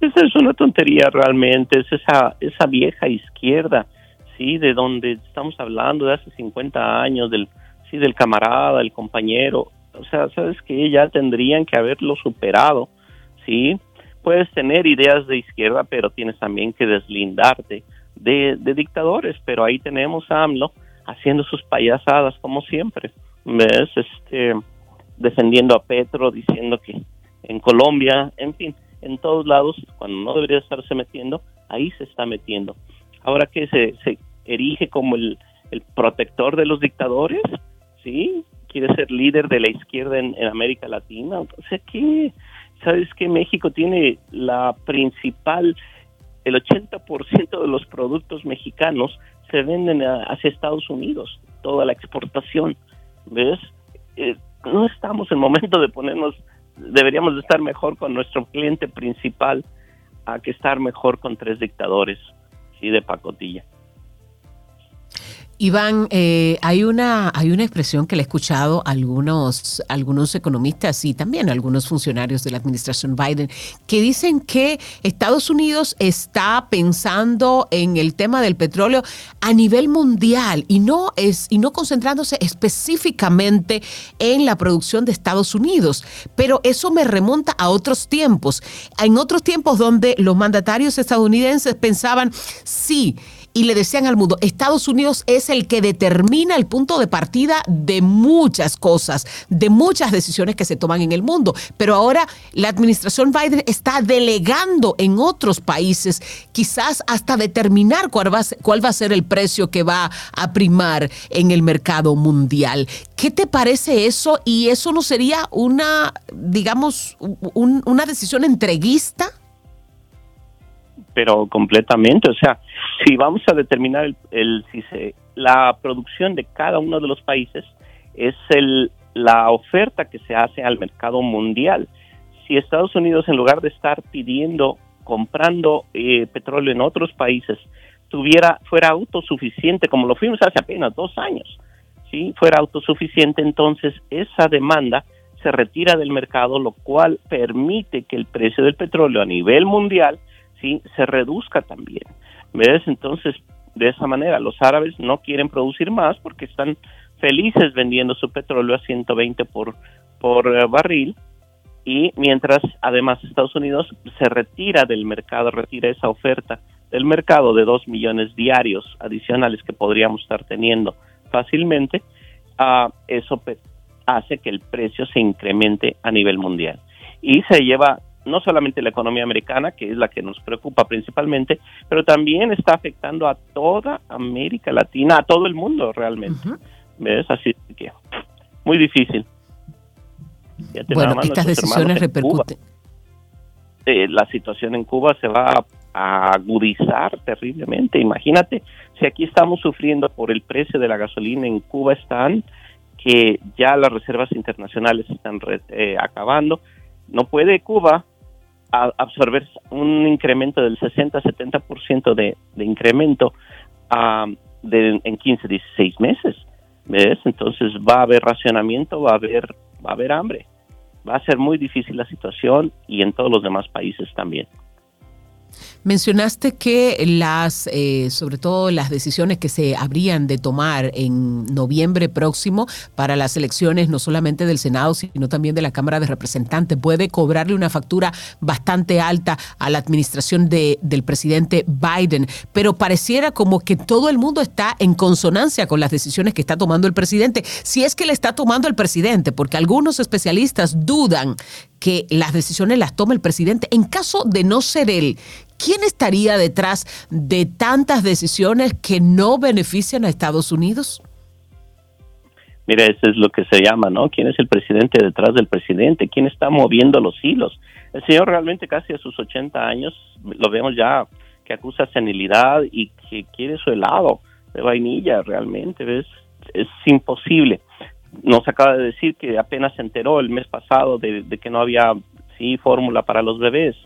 Esa 0.00 0.26
es 0.26 0.34
una 0.34 0.52
tontería 0.54 1.08
realmente, 1.12 1.78
es 1.78 1.92
esa, 1.92 2.34
esa 2.40 2.66
vieja 2.66 3.06
izquierda, 3.06 3.86
¿sí? 4.36 4.58
De 4.58 4.72
donde 4.72 5.12
estamos 5.12 5.54
hablando 5.58 6.06
de 6.06 6.14
hace 6.14 6.30
50 6.32 7.00
años, 7.02 7.30
del, 7.30 7.48
sí, 7.90 7.98
del 7.98 8.14
camarada, 8.14 8.80
el 8.80 8.92
compañero. 8.92 9.68
O 9.92 10.04
sea, 10.10 10.30
sabes 10.30 10.60
que 10.62 10.90
ya 10.90 11.08
tendrían 11.10 11.64
que 11.64 11.78
haberlo 11.78 12.16
superado, 12.16 12.88
¿sí? 13.46 13.78
Puedes 14.22 14.50
tener 14.50 14.86
ideas 14.86 15.26
de 15.28 15.38
izquierda, 15.38 15.84
pero 15.84 16.10
tienes 16.10 16.38
también 16.38 16.72
que 16.72 16.86
deslindarte 16.86 17.84
de, 18.20 18.74
dictadores, 18.74 19.36
pero 19.44 19.64
ahí 19.64 19.78
tenemos 19.78 20.30
a 20.30 20.44
AMLO 20.44 20.72
haciendo 21.06 21.42
sus 21.44 21.62
payasadas 21.64 22.34
como 22.40 22.60
siempre, 22.62 23.10
¿ves? 23.44 23.90
Este, 23.96 24.54
defendiendo 25.16 25.74
a 25.74 25.82
Petro, 25.82 26.30
diciendo 26.30 26.78
que 26.78 27.02
en 27.42 27.58
Colombia, 27.60 28.32
en 28.36 28.54
fin, 28.54 28.74
en 29.02 29.18
todos 29.18 29.46
lados, 29.46 29.76
cuando 29.98 30.18
no 30.18 30.34
debería 30.34 30.58
estarse 30.58 30.94
metiendo, 30.94 31.40
ahí 31.68 31.90
se 31.92 32.04
está 32.04 32.26
metiendo. 32.26 32.76
Ahora 33.22 33.46
que 33.46 33.66
se, 33.68 33.94
se 34.04 34.18
erige 34.44 34.88
como 34.88 35.16
el, 35.16 35.38
el 35.70 35.82
protector 35.94 36.56
de 36.56 36.66
los 36.66 36.80
dictadores, 36.80 37.42
¿sí? 38.02 38.44
Quiere 38.68 38.94
ser 38.94 39.10
líder 39.10 39.48
de 39.48 39.60
la 39.60 39.70
izquierda 39.70 40.18
en, 40.18 40.34
en 40.38 40.46
América 40.46 40.86
Latina. 40.86 41.40
O 41.40 41.48
sea 41.68 41.78
que, 41.78 42.32
¿sabes 42.84 43.12
que 43.14 43.28
México 43.28 43.70
tiene 43.70 44.18
la 44.30 44.76
principal 44.84 45.76
el 46.44 46.54
80% 46.54 47.60
de 47.60 47.68
los 47.68 47.84
productos 47.86 48.44
mexicanos 48.44 49.18
se 49.50 49.62
venden 49.62 50.02
hacia 50.02 50.50
Estados 50.50 50.88
Unidos, 50.88 51.40
toda 51.62 51.84
la 51.84 51.92
exportación, 51.92 52.76
¿ves? 53.26 53.58
Eh, 54.16 54.36
no 54.64 54.86
estamos 54.86 55.30
en 55.32 55.38
momento 55.38 55.80
de 55.80 55.88
ponernos, 55.88 56.34
deberíamos 56.76 57.34
de 57.34 57.40
estar 57.40 57.60
mejor 57.60 57.96
con 57.96 58.14
nuestro 58.14 58.46
cliente 58.46 58.88
principal 58.88 59.64
a 60.26 60.38
que 60.38 60.50
estar 60.52 60.78
mejor 60.80 61.18
con 61.18 61.36
tres 61.36 61.58
dictadores, 61.58 62.18
sí, 62.78 62.90
de 62.90 63.02
pacotilla. 63.02 63.64
Iván, 65.62 66.06
eh, 66.08 66.58
hay, 66.62 66.84
una, 66.84 67.30
hay 67.34 67.50
una 67.50 67.62
expresión 67.64 68.06
que 68.06 68.16
le 68.16 68.22
he 68.22 68.24
escuchado 68.24 68.82
a 68.86 68.92
algunos, 68.92 69.82
algunos 69.88 70.34
economistas 70.34 71.04
y 71.04 71.12
también 71.12 71.50
a 71.50 71.52
algunos 71.52 71.86
funcionarios 71.86 72.42
de 72.42 72.50
la 72.50 72.56
administración 72.56 73.14
Biden 73.14 73.50
que 73.86 74.00
dicen 74.00 74.40
que 74.40 74.80
Estados 75.02 75.50
Unidos 75.50 75.96
está 75.98 76.68
pensando 76.70 77.68
en 77.70 77.98
el 77.98 78.14
tema 78.14 78.40
del 78.40 78.56
petróleo 78.56 79.02
a 79.42 79.52
nivel 79.52 79.90
mundial 79.90 80.64
y 80.66 80.80
no, 80.80 81.12
es, 81.16 81.46
y 81.50 81.58
no 81.58 81.74
concentrándose 81.74 82.38
específicamente 82.40 83.82
en 84.18 84.46
la 84.46 84.56
producción 84.56 85.04
de 85.04 85.12
Estados 85.12 85.54
Unidos. 85.54 86.04
Pero 86.36 86.62
eso 86.64 86.90
me 86.90 87.04
remonta 87.04 87.52
a 87.58 87.68
otros 87.68 88.08
tiempos, 88.08 88.62
en 88.98 89.18
otros 89.18 89.42
tiempos 89.42 89.76
donde 89.76 90.14
los 90.16 90.34
mandatarios 90.34 90.96
estadounidenses 90.96 91.74
pensaban, 91.74 92.32
sí, 92.64 93.18
y 93.52 93.64
le 93.64 93.74
decían 93.74 94.06
al 94.06 94.16
mundo, 94.16 94.36
Estados 94.40 94.88
Unidos 94.88 95.24
es 95.26 95.50
el 95.50 95.66
que 95.66 95.80
determina 95.80 96.56
el 96.56 96.66
punto 96.66 96.98
de 96.98 97.06
partida 97.06 97.62
de 97.66 98.02
muchas 98.02 98.76
cosas, 98.76 99.26
de 99.48 99.70
muchas 99.70 100.12
decisiones 100.12 100.56
que 100.56 100.64
se 100.64 100.76
toman 100.76 101.02
en 101.02 101.12
el 101.12 101.22
mundo. 101.22 101.54
Pero 101.76 101.94
ahora 101.94 102.28
la 102.52 102.68
administración 102.68 103.32
Biden 103.32 103.64
está 103.66 104.02
delegando 104.02 104.94
en 104.98 105.18
otros 105.18 105.60
países, 105.60 106.22
quizás 106.52 107.02
hasta 107.06 107.36
determinar 107.36 108.10
cuál 108.10 108.32
va, 108.32 108.40
a 108.40 108.44
ser, 108.44 108.58
cuál 108.62 108.84
va 108.84 108.90
a 108.90 108.92
ser 108.92 109.12
el 109.12 109.24
precio 109.24 109.70
que 109.70 109.82
va 109.82 110.10
a 110.32 110.52
primar 110.52 111.10
en 111.30 111.50
el 111.50 111.62
mercado 111.62 112.14
mundial. 112.16 112.88
¿Qué 113.16 113.30
te 113.30 113.46
parece 113.46 114.06
eso? 114.06 114.40
¿Y 114.44 114.68
eso 114.68 114.92
no 114.92 115.02
sería 115.02 115.48
una, 115.50 116.14
digamos, 116.32 117.16
una 117.20 118.06
decisión 118.06 118.44
entreguista? 118.44 119.32
Pero 121.22 121.46
completamente. 121.48 122.30
O 122.30 122.34
sea, 122.34 122.58
si 123.04 123.14
vamos 123.14 123.42
a 123.46 123.54
determinar 123.54 124.10
el, 124.30 124.64
si 124.72 124.80
se, 124.84 125.14
la 125.34 125.76
producción 125.82 126.34
de 126.34 126.44
cada 126.44 126.78
uno 126.78 126.98
de 126.98 127.08
los 127.08 127.20
países 127.20 127.62
es 128.14 128.34
el, 128.48 128.90
la 129.12 129.50
oferta 129.50 130.06
que 130.06 130.18
se 130.20 130.34
hace 130.34 130.62
al 130.62 130.78
mercado 130.78 131.20
mundial. 131.20 131.88
Si 132.46 132.56
Estados 132.56 132.96
Unidos, 132.96 133.28
en 133.28 133.36
lugar 133.36 133.60
de 133.60 133.68
estar 133.68 134.00
pidiendo, 134.10 134.78
comprando 135.04 135.84
eh, 135.92 136.26
petróleo 136.26 136.72
en 136.72 136.80
otros 136.80 137.12
países, 137.12 137.58
tuviera, 138.08 138.58
fuera 138.64 138.88
autosuficiente, 138.88 139.88
como 139.88 140.06
lo 140.06 140.14
fuimos 140.14 140.38
hace 140.40 140.58
apenas 140.58 140.94
dos 140.94 141.12
años, 141.18 141.58
si 142.10 142.32
fuera 142.38 142.60
autosuficiente, 142.60 143.42
entonces 143.42 143.92
esa 144.08 144.48
demanda 144.48 145.04
se 145.42 145.52
retira 145.52 145.98
del 145.98 146.12
mercado, 146.12 146.58
lo 146.58 146.72
cual 146.72 147.20
permite 147.28 148.04
que 148.04 148.16
el 148.16 148.24
precio 148.24 148.64
del 148.64 148.74
petróleo 148.74 149.20
a 149.20 149.26
nivel 149.26 149.66
mundial 149.66 150.18
¿sí? 150.60 150.82
se 150.96 151.06
reduzca 151.06 151.62
también. 151.62 152.02
¿Ves? 152.52 152.82
Entonces, 152.86 153.34
de 153.74 153.88
esa 153.88 154.06
manera, 154.06 154.40
los 154.40 154.56
árabes 154.60 154.98
no 154.98 155.18
quieren 155.18 155.48
producir 155.48 155.90
más 155.90 156.16
porque 156.18 156.44
están 156.44 156.76
felices 157.18 157.72
vendiendo 157.74 158.14
su 158.14 158.30
petróleo 158.30 158.76
a 158.76 158.80
120 158.80 159.44
por, 159.44 159.74
por 160.20 160.46
eh, 160.56 160.66
barril 160.66 161.14
y 161.84 162.12
mientras 162.16 162.58
además 162.82 163.22
Estados 163.24 163.54
Unidos 163.54 163.88
se 164.18 164.28
retira 164.28 164.84
del 164.84 165.04
mercado, 165.04 165.50
retira 165.50 165.88
esa 165.88 166.08
oferta 166.08 166.60
del 166.90 167.04
mercado 167.04 167.54
de 167.54 167.64
2 167.64 167.88
millones 167.88 168.34
diarios 168.34 168.84
adicionales 168.98 169.62
que 169.62 169.72
podríamos 169.72 170.22
estar 170.22 170.44
teniendo 170.44 170.94
fácilmente, 171.30 172.02
ah, 172.58 172.90
eso 173.06 173.40
hace 174.06 174.38
que 174.38 174.50
el 174.50 174.60
precio 174.60 175.06
se 175.06 175.20
incremente 175.20 175.96
a 176.02 176.10
nivel 176.10 176.38
mundial. 176.38 176.80
Y 177.22 177.42
se 177.42 177.64
lleva 177.64 178.00
no 178.24 178.40
solamente 178.40 178.82
la 178.82 178.90
economía 178.90 179.22
americana, 179.22 179.72
que 179.72 179.90
es 179.90 179.96
la 179.96 180.08
que 180.08 180.22
nos 180.22 180.38
preocupa 180.40 180.84
principalmente, 180.84 181.58
pero 181.88 182.04
también 182.04 182.52
está 182.52 182.74
afectando 182.74 183.28
a 183.28 183.36
toda 183.54 184.00
América 184.08 184.72
Latina, 184.72 185.18
a 185.18 185.22
todo 185.22 185.46
el 185.46 185.54
mundo 185.54 185.92
realmente. 185.92 186.48
¿Ves? 186.98 187.26
Así 187.30 187.54
que 187.76 187.90
muy 188.64 188.78
difícil. 188.78 189.24
Bueno, 190.94 191.20
estas 191.22 191.46
decisiones 191.46 192.00
repercuten. 192.00 192.58
Eh, 193.86 194.06
la 194.08 194.26
situación 194.26 194.74
en 194.74 194.84
Cuba 194.84 195.16
se 195.20 195.26
va 195.26 195.64
a 195.94 196.32
agudizar 196.32 197.18
terriblemente. 197.24 197.98
Imagínate, 197.98 198.62
si 198.98 199.06
aquí 199.06 199.24
estamos 199.24 199.60
sufriendo 199.60 200.10
por 200.10 200.30
el 200.30 200.42
precio 200.42 200.78
de 200.78 200.86
la 200.86 200.98
gasolina, 200.98 201.46
en 201.46 201.60
Cuba 201.60 201.94
están 201.94 202.44
que 203.02 203.40
ya 203.56 203.76
las 203.76 203.90
reservas 203.90 204.30
internacionales 204.32 205.06
están 205.08 205.40
eh, 205.70 205.96
acabando. 205.98 206.60
No 207.10 207.24
puede 207.24 207.60
Cuba 207.60 208.04
absorber 208.72 209.48
un 209.70 210.06
incremento 210.06 210.62
del 210.62 210.78
60-70% 210.78 212.14
de, 212.14 212.36
de 212.54 212.64
incremento 212.64 213.32
de, 214.62 215.00
en 215.02 215.16
15, 215.16 215.48
16 215.48 216.00
meses. 216.00 216.36
Entonces 217.24 217.72
va 217.88 218.00
a 218.00 218.02
haber 218.02 218.22
racionamiento, 218.22 219.02
va 219.02 219.12
a 219.12 219.14
haber, 219.14 219.46
va 219.84 219.90
a 219.90 219.94
haber 219.94 220.12
hambre. 220.12 220.46
Va 221.08 221.16
a 221.16 221.24
ser 221.24 221.38
muy 221.38 221.56
difícil 221.56 221.96
la 221.96 222.04
situación 222.06 222.72
y 222.86 223.02
en 223.02 223.12
todos 223.12 223.30
los 223.30 223.42
demás 223.42 223.68
países 223.68 224.08
también. 224.14 224.46
Mencionaste 225.84 226.52
que 226.52 227.02
las, 227.06 227.68
eh, 227.72 228.08
sobre 228.10 228.38
todo 228.38 228.70
las 228.70 228.90
decisiones 228.90 229.38
que 229.38 229.48
se 229.48 229.76
habrían 229.76 230.26
de 230.26 230.38
tomar 230.38 230.90
en 230.94 231.46
noviembre 231.46 232.08
próximo 232.08 232.66
para 232.94 233.16
las 233.16 233.36
elecciones, 233.36 233.88
no 233.88 233.98
solamente 233.98 234.46
del 234.46 234.58
Senado, 234.58 234.94
sino 234.94 235.28
también 235.28 235.54
de 235.54 235.62
la 235.62 235.70
Cámara 235.70 236.00
de 236.00 236.06
Representantes, 236.06 236.78
puede 236.80 237.08
cobrarle 237.08 237.54
una 237.54 237.70
factura 237.70 238.12
bastante 238.40 239.00
alta 239.00 239.38
a 239.58 239.70
la 239.70 239.78
administración 239.78 240.48
de, 240.48 240.78
del 240.82 241.02
presidente 241.02 241.64
Biden. 241.66 242.26
Pero 242.52 242.76
pareciera 242.76 243.30
como 243.30 243.60
que 243.60 243.76
todo 243.76 244.08
el 244.08 244.18
mundo 244.18 244.40
está 244.40 244.76
en 244.78 244.94
consonancia 244.94 245.66
con 245.66 245.80
las 245.80 245.90
decisiones 245.90 246.34
que 246.34 246.42
está 246.42 246.56
tomando 246.56 246.86
el 246.86 246.94
presidente, 246.94 247.44
si 247.62 247.84
es 247.84 247.94
que 247.94 248.06
le 248.06 248.12
está 248.12 248.34
tomando 248.34 248.68
el 248.68 248.74
presidente, 248.74 249.32
porque 249.32 249.56
algunos 249.56 250.00
especialistas 250.00 250.86
dudan 250.86 251.36
que 251.80 252.06
las 252.10 252.32
decisiones 252.32 252.78
las 252.78 252.94
tome 252.94 253.14
el 253.14 253.20
presidente. 253.20 253.66
En 253.72 253.84
caso 253.84 254.24
de 254.24 254.44
no 254.44 254.60
ser 254.60 254.90
él, 254.90 255.16
¿quién 255.58 255.80
estaría 255.84 256.36
detrás 256.36 257.08
de 257.10 257.46
tantas 257.46 258.02
decisiones 258.02 258.74
que 258.74 259.00
no 259.00 259.38
benefician 259.38 260.04
a 260.04 260.08
Estados 260.08 260.52
Unidos? 260.52 261.02
Mira, 262.66 262.84
eso 262.84 263.10
es 263.10 263.16
lo 263.16 263.30
que 263.30 263.44
se 263.46 263.62
llama, 263.64 263.90
¿no? 263.90 264.08
¿Quién 264.10 264.28
es 264.28 264.38
el 264.38 264.46
presidente 264.46 265.02
detrás 265.02 265.34
del 265.34 265.48
presidente? 265.48 266.08
¿Quién 266.08 266.26
está 266.26 266.50
moviendo 266.50 267.00
los 267.00 267.16
hilos? 267.20 267.58
El 267.92 268.04
señor 268.06 268.28
realmente 268.28 268.68
casi 268.68 268.92
a 268.92 268.98
sus 268.98 269.18
80 269.18 269.58
años, 269.58 269.92
lo 270.22 270.50
vemos 270.50 270.76
ya, 270.76 271.06
que 271.44 271.54
acusa 271.54 271.86
senilidad 271.86 272.62
y 272.70 272.92
que 273.08 273.24
quiere 273.34 273.56
su 273.56 273.70
helado 273.70 274.20
de 274.54 274.62
vainilla, 274.62 275.22
realmente, 275.22 275.84
¿ves? 275.84 276.06
Es 276.54 276.68
imposible 276.86 277.60
nos 278.22 278.46
acaba 278.46 278.76
de 278.76 278.84
decir 278.84 279.14
que 279.16 279.38
apenas 279.38 279.74
se 279.74 279.82
enteró 279.82 280.20
el 280.20 280.30
mes 280.30 280.46
pasado 280.48 280.98
de, 280.98 281.24
que 281.40 281.50
no 281.50 281.60
había 281.60 281.92
sí 282.36 282.56
fórmula 282.58 283.02
para 283.02 283.22
los 283.22 283.38
bebés. 283.38 283.76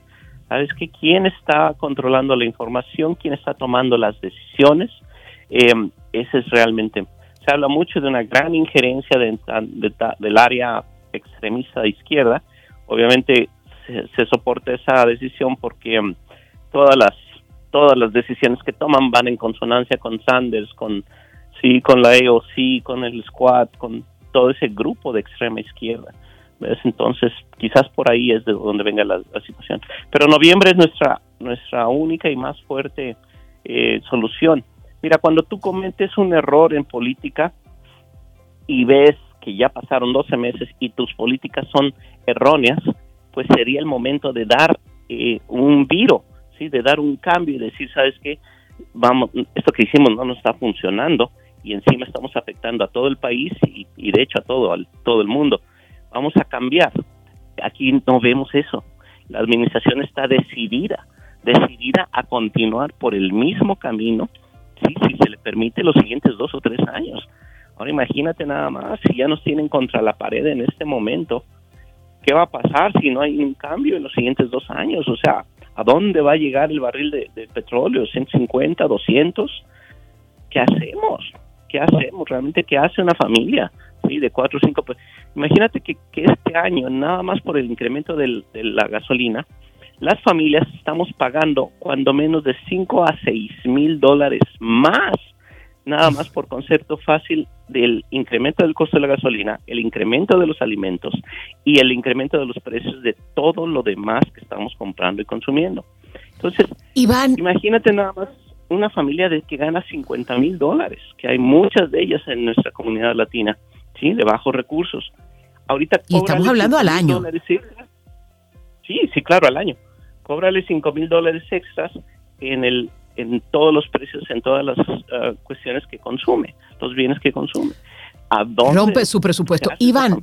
¿Sabes 0.49 0.71
qué? 0.79 0.89
¿Quién 0.89 1.27
está 1.27 1.75
controlando 1.77 2.37
la 2.37 2.45
información? 2.45 3.15
¿Quién 3.15 3.35
está 3.35 3.55
tomando 3.55 3.97
las 3.97 4.21
decisiones? 4.21 4.91
Eh, 5.51 5.73
ese 6.13 6.39
es 6.39 6.51
realmente... 6.51 7.05
Se 7.45 7.53
habla 7.53 7.69
mucho 7.69 8.01
de 8.01 8.09
una 8.09 8.23
gran 8.23 8.55
injerencia 8.55 9.19
del 9.19 10.39
área 10.39 10.83
extremista 11.13 11.83
de 11.83 11.91
izquierda. 11.91 12.43
Obviamente 12.87 13.51
se, 13.87 14.27
soporta 14.27 14.73
esa 14.73 15.05
decisión 15.05 15.57
porque 15.57 15.97
em, 15.97 16.15
todas 16.73 16.97
las 16.97 17.13
todas 17.71 17.99
las 17.99 18.13
decisiones 18.13 18.63
que 18.63 18.73
toman 18.73 19.11
van 19.11 19.27
en 19.27 19.37
consonancia 19.37 19.97
con 19.99 20.21
Sanders, 20.23 20.73
con 20.75 21.05
sí, 21.61 21.81
con 21.81 22.03
la 22.03 22.11
AOC, 22.11 22.85
con 22.85 23.03
el 23.05 23.23
Squad, 23.25 23.69
con 23.79 24.05
todo 24.35 24.51
ese 24.51 24.67
grupo 24.67 25.13
de 25.13 25.21
extrema 25.21 25.61
izquierda. 25.61 26.13
Entonces, 26.83 27.33
quizás 27.57 27.89
por 27.91 28.11
ahí 28.11 28.33
es 28.33 28.45
de 28.45 28.53
donde 28.53 28.83
venga 28.83 29.05
la, 29.05 29.23
situación. 29.47 29.81
Pero 30.11 30.27
noviembre 30.27 30.71
es 30.71 30.77
nuestra, 30.77 31.21
nuestra 31.39 31.87
única 31.87 32.29
y 32.29 32.37
más 32.37 32.61
fuerte 32.63 33.17
eh, 33.65 34.01
solución. 34.11 34.65
Mira, 35.03 35.19
cuando 35.19 35.43
tú 35.45 35.61
cometes 35.61 36.19
un 36.19 36.35
error 36.35 36.75
en 36.75 36.85
política 36.85 37.53
y 38.67 38.85
ves 38.85 39.17
que 39.41 39.55
ya 39.55 39.69
pasaron 39.69 40.13
12 40.13 40.37
meses 40.37 40.69
y 40.81 40.89
tus 40.91 41.15
políticas 41.15 41.67
son 41.71 41.95
erróneas, 42.27 42.81
pues 43.33 43.47
sería 43.55 43.79
el 43.79 43.87
momento 43.87 44.33
de 44.33 44.47
dar 44.47 44.77
eh, 45.09 45.39
un 45.47 45.87
viro, 45.87 46.25
¿sí? 46.59 46.69
de 46.69 46.83
dar 46.83 46.99
un 46.99 47.17
cambio 47.17 47.55
y 47.55 47.59
decir, 47.59 47.89
¿sabes 47.93 48.15
qué? 48.21 48.39
Vamos, 48.95 49.31
esto 49.55 49.71
que 49.73 49.85
hicimos 49.85 50.11
no 50.17 50.25
nos 50.25 50.39
está 50.39 50.55
funcionando 50.55 51.31
y 51.65 51.73
encima 51.73 52.05
estamos 52.07 52.37
afectando 52.37 52.85
a 52.85 52.89
todo 52.89 53.09
el 53.09 53.17
país 53.17 53.53
y, 53.97 54.13
de 54.13 54.23
hecho 54.23 54.39
a 54.39 54.43
todo, 54.43 54.73
a 54.73 54.77
todo 55.03 55.23
el 55.23 55.29
mundo. 55.29 55.61
Vamos 56.13 56.35
a 56.37 56.45
cambiar. 56.45 56.93
Aquí 57.63 57.91
no 58.07 58.21
vemos 58.21 58.55
eso. 58.55 58.85
La 59.29 59.39
administración 59.39 60.03
está 60.03 60.29
decidida, 60.29 61.07
decidida 61.43 62.09
a 62.13 62.23
continuar 62.25 62.93
por 62.93 63.15
el 63.15 63.33
mismo 63.33 63.77
camino, 63.77 64.29
¿sí? 64.85 64.95
si 65.09 65.17
se 65.17 65.31
le 65.31 65.39
permite 65.39 65.83
los 65.83 65.95
siguientes 65.95 66.37
dos 66.37 66.55
o 66.55 66.61
tres 66.61 66.79
años. 66.93 67.27
Ahora 67.77 67.91
imagínate 67.91 68.45
nada 68.45 68.69
más, 68.69 69.01
si 69.07 69.17
ya 69.17 69.27
nos 69.27 69.43
tienen 69.43 69.69
contra 69.69 70.03
la 70.03 70.13
pared 70.13 70.47
en 70.47 70.61
este 70.61 70.85
momento, 70.85 71.45
¿qué 72.23 72.35
va 72.35 72.43
a 72.43 72.51
pasar 72.51 72.93
si 73.01 73.11
no 73.11 73.23
hay 73.23 73.39
un 73.39 73.55
cambio 73.55 73.97
en 73.97 74.03
los 74.03 74.13
siguientes 74.13 74.51
dos 74.51 74.71
años? 74.71 75.09
O 75.09 75.17
sea, 75.17 75.47
¿a 75.75 75.83
dónde 75.83 76.21
va 76.21 76.33
a 76.33 76.37
llegar 76.37 76.71
el 76.71 76.81
barril 76.81 77.11
de, 77.11 77.31
de 77.35 77.49
petróleo? 77.49 78.05
¿150, 78.05 78.87
200? 78.87 79.65
¿Qué 80.51 80.61
hacemos? 80.61 81.33
¿Qué 81.75 81.81
hacemos 81.81 82.29
realmente? 82.29 82.63
¿Qué 82.63 82.79
hace 82.79 83.03
una 83.03 83.15
familia? 83.15 83.73
¿Sí? 84.07 84.19
De 84.19 84.31
cuatro 84.31 84.59
o 84.63 84.65
cinco. 84.65 84.85
Pues, 84.85 84.97
imagínate 85.35 85.81
que, 85.81 85.97
este 86.15 86.57
año, 86.57 86.89
nada 86.89 87.23
más 87.25 87.41
por 87.41 87.59
el 87.59 87.69
incremento 87.69 88.15
de 88.15 88.45
la 88.53 88.87
gasolina, 88.87 89.45
las 89.99 90.21
familias 90.23 90.67
estamos 90.75 91.13
pagando 91.17 91.71
cuando 91.81 92.13
menos 92.13 92.45
de 92.45 92.55
5 92.69 93.05
a 93.05 93.17
6 93.25 93.51
mil 93.65 94.01
dólares 94.01 94.43
más, 94.61 95.15
nada 95.85 96.11
más 96.11 96.29
por 96.29 96.49
concepto 96.49 96.97
fácil 96.97 97.47
del 97.69 98.05
incremento 98.11 98.65
del 98.65 98.75
costo 98.75 98.97
de 98.97 99.03
la 99.03 99.15
gasolina, 99.15 99.59
el 99.67 99.79
incremento 99.79 100.39
de 100.39 100.47
los 100.47 100.61
alimentos 100.63 101.15
y 101.65 101.79
el 101.79 101.93
incremento 101.93 102.39
de 102.39 102.47
los 102.47 102.59
precios 102.59 103.03
de 103.03 103.17
todo 103.35 103.67
lo 103.67 103.83
demás 103.83 104.25
que 104.35 104.41
estamos 104.41 104.75
comprando 104.77 105.23
y 105.23 105.25
consumiendo. 105.25 105.85
Entonces, 106.35 106.67
Iván, 106.95 107.37
imagínate 107.39 107.93
nada 107.93 108.13
más 108.15 108.29
una 108.69 108.91
familia 108.91 109.29
de 109.29 109.43
que 109.43 109.57
gana 109.57 109.83
50 109.89 110.39
mil 110.39 110.59
dólares, 110.59 111.01
que 111.19 111.29
hay 111.29 111.39
muchas 111.39 111.91
de 111.91 112.03
ellas 112.03 112.23
en 112.27 112.45
nuestra 112.45 112.71
comunidad 112.71 113.15
latina, 113.15 113.59
¿sí? 114.01 114.13
De 114.15 114.25
bajos 114.25 114.55
recursos. 114.55 115.13
Ahorita 115.67 116.01
y 116.09 116.17
estamos 116.17 116.47
hablando 116.47 116.79
al 116.79 116.89
año. 116.89 117.23
Sí, 118.87 119.01
sí, 119.15 119.23
claro, 119.23 119.49
al 119.49 119.57
año. 119.57 119.77
Cóbrale 120.23 120.65
5 120.67 120.93
mil 120.93 121.09
dólares 121.09 121.45
extras 121.51 121.93
en 122.41 122.65
el 122.65 122.91
en 123.17 123.41
todos 123.53 123.73
los 123.73 123.89
precios, 123.89 124.25
en 124.29 124.43
todas 124.43 124.65
las 124.65 124.77
ah, 125.13 125.33
cuestiones 125.45 125.87
que 125.87 125.99
consume, 125.99 126.55
los 126.81 126.95
bienes 126.95 127.21
que 127.21 127.33
consume. 127.33 127.73
¿A 128.29 128.45
dónde 128.45 128.81
Rompe 128.81 129.05
su 129.05 129.21
presupuesto. 129.21 129.71
Iván, 129.79 130.21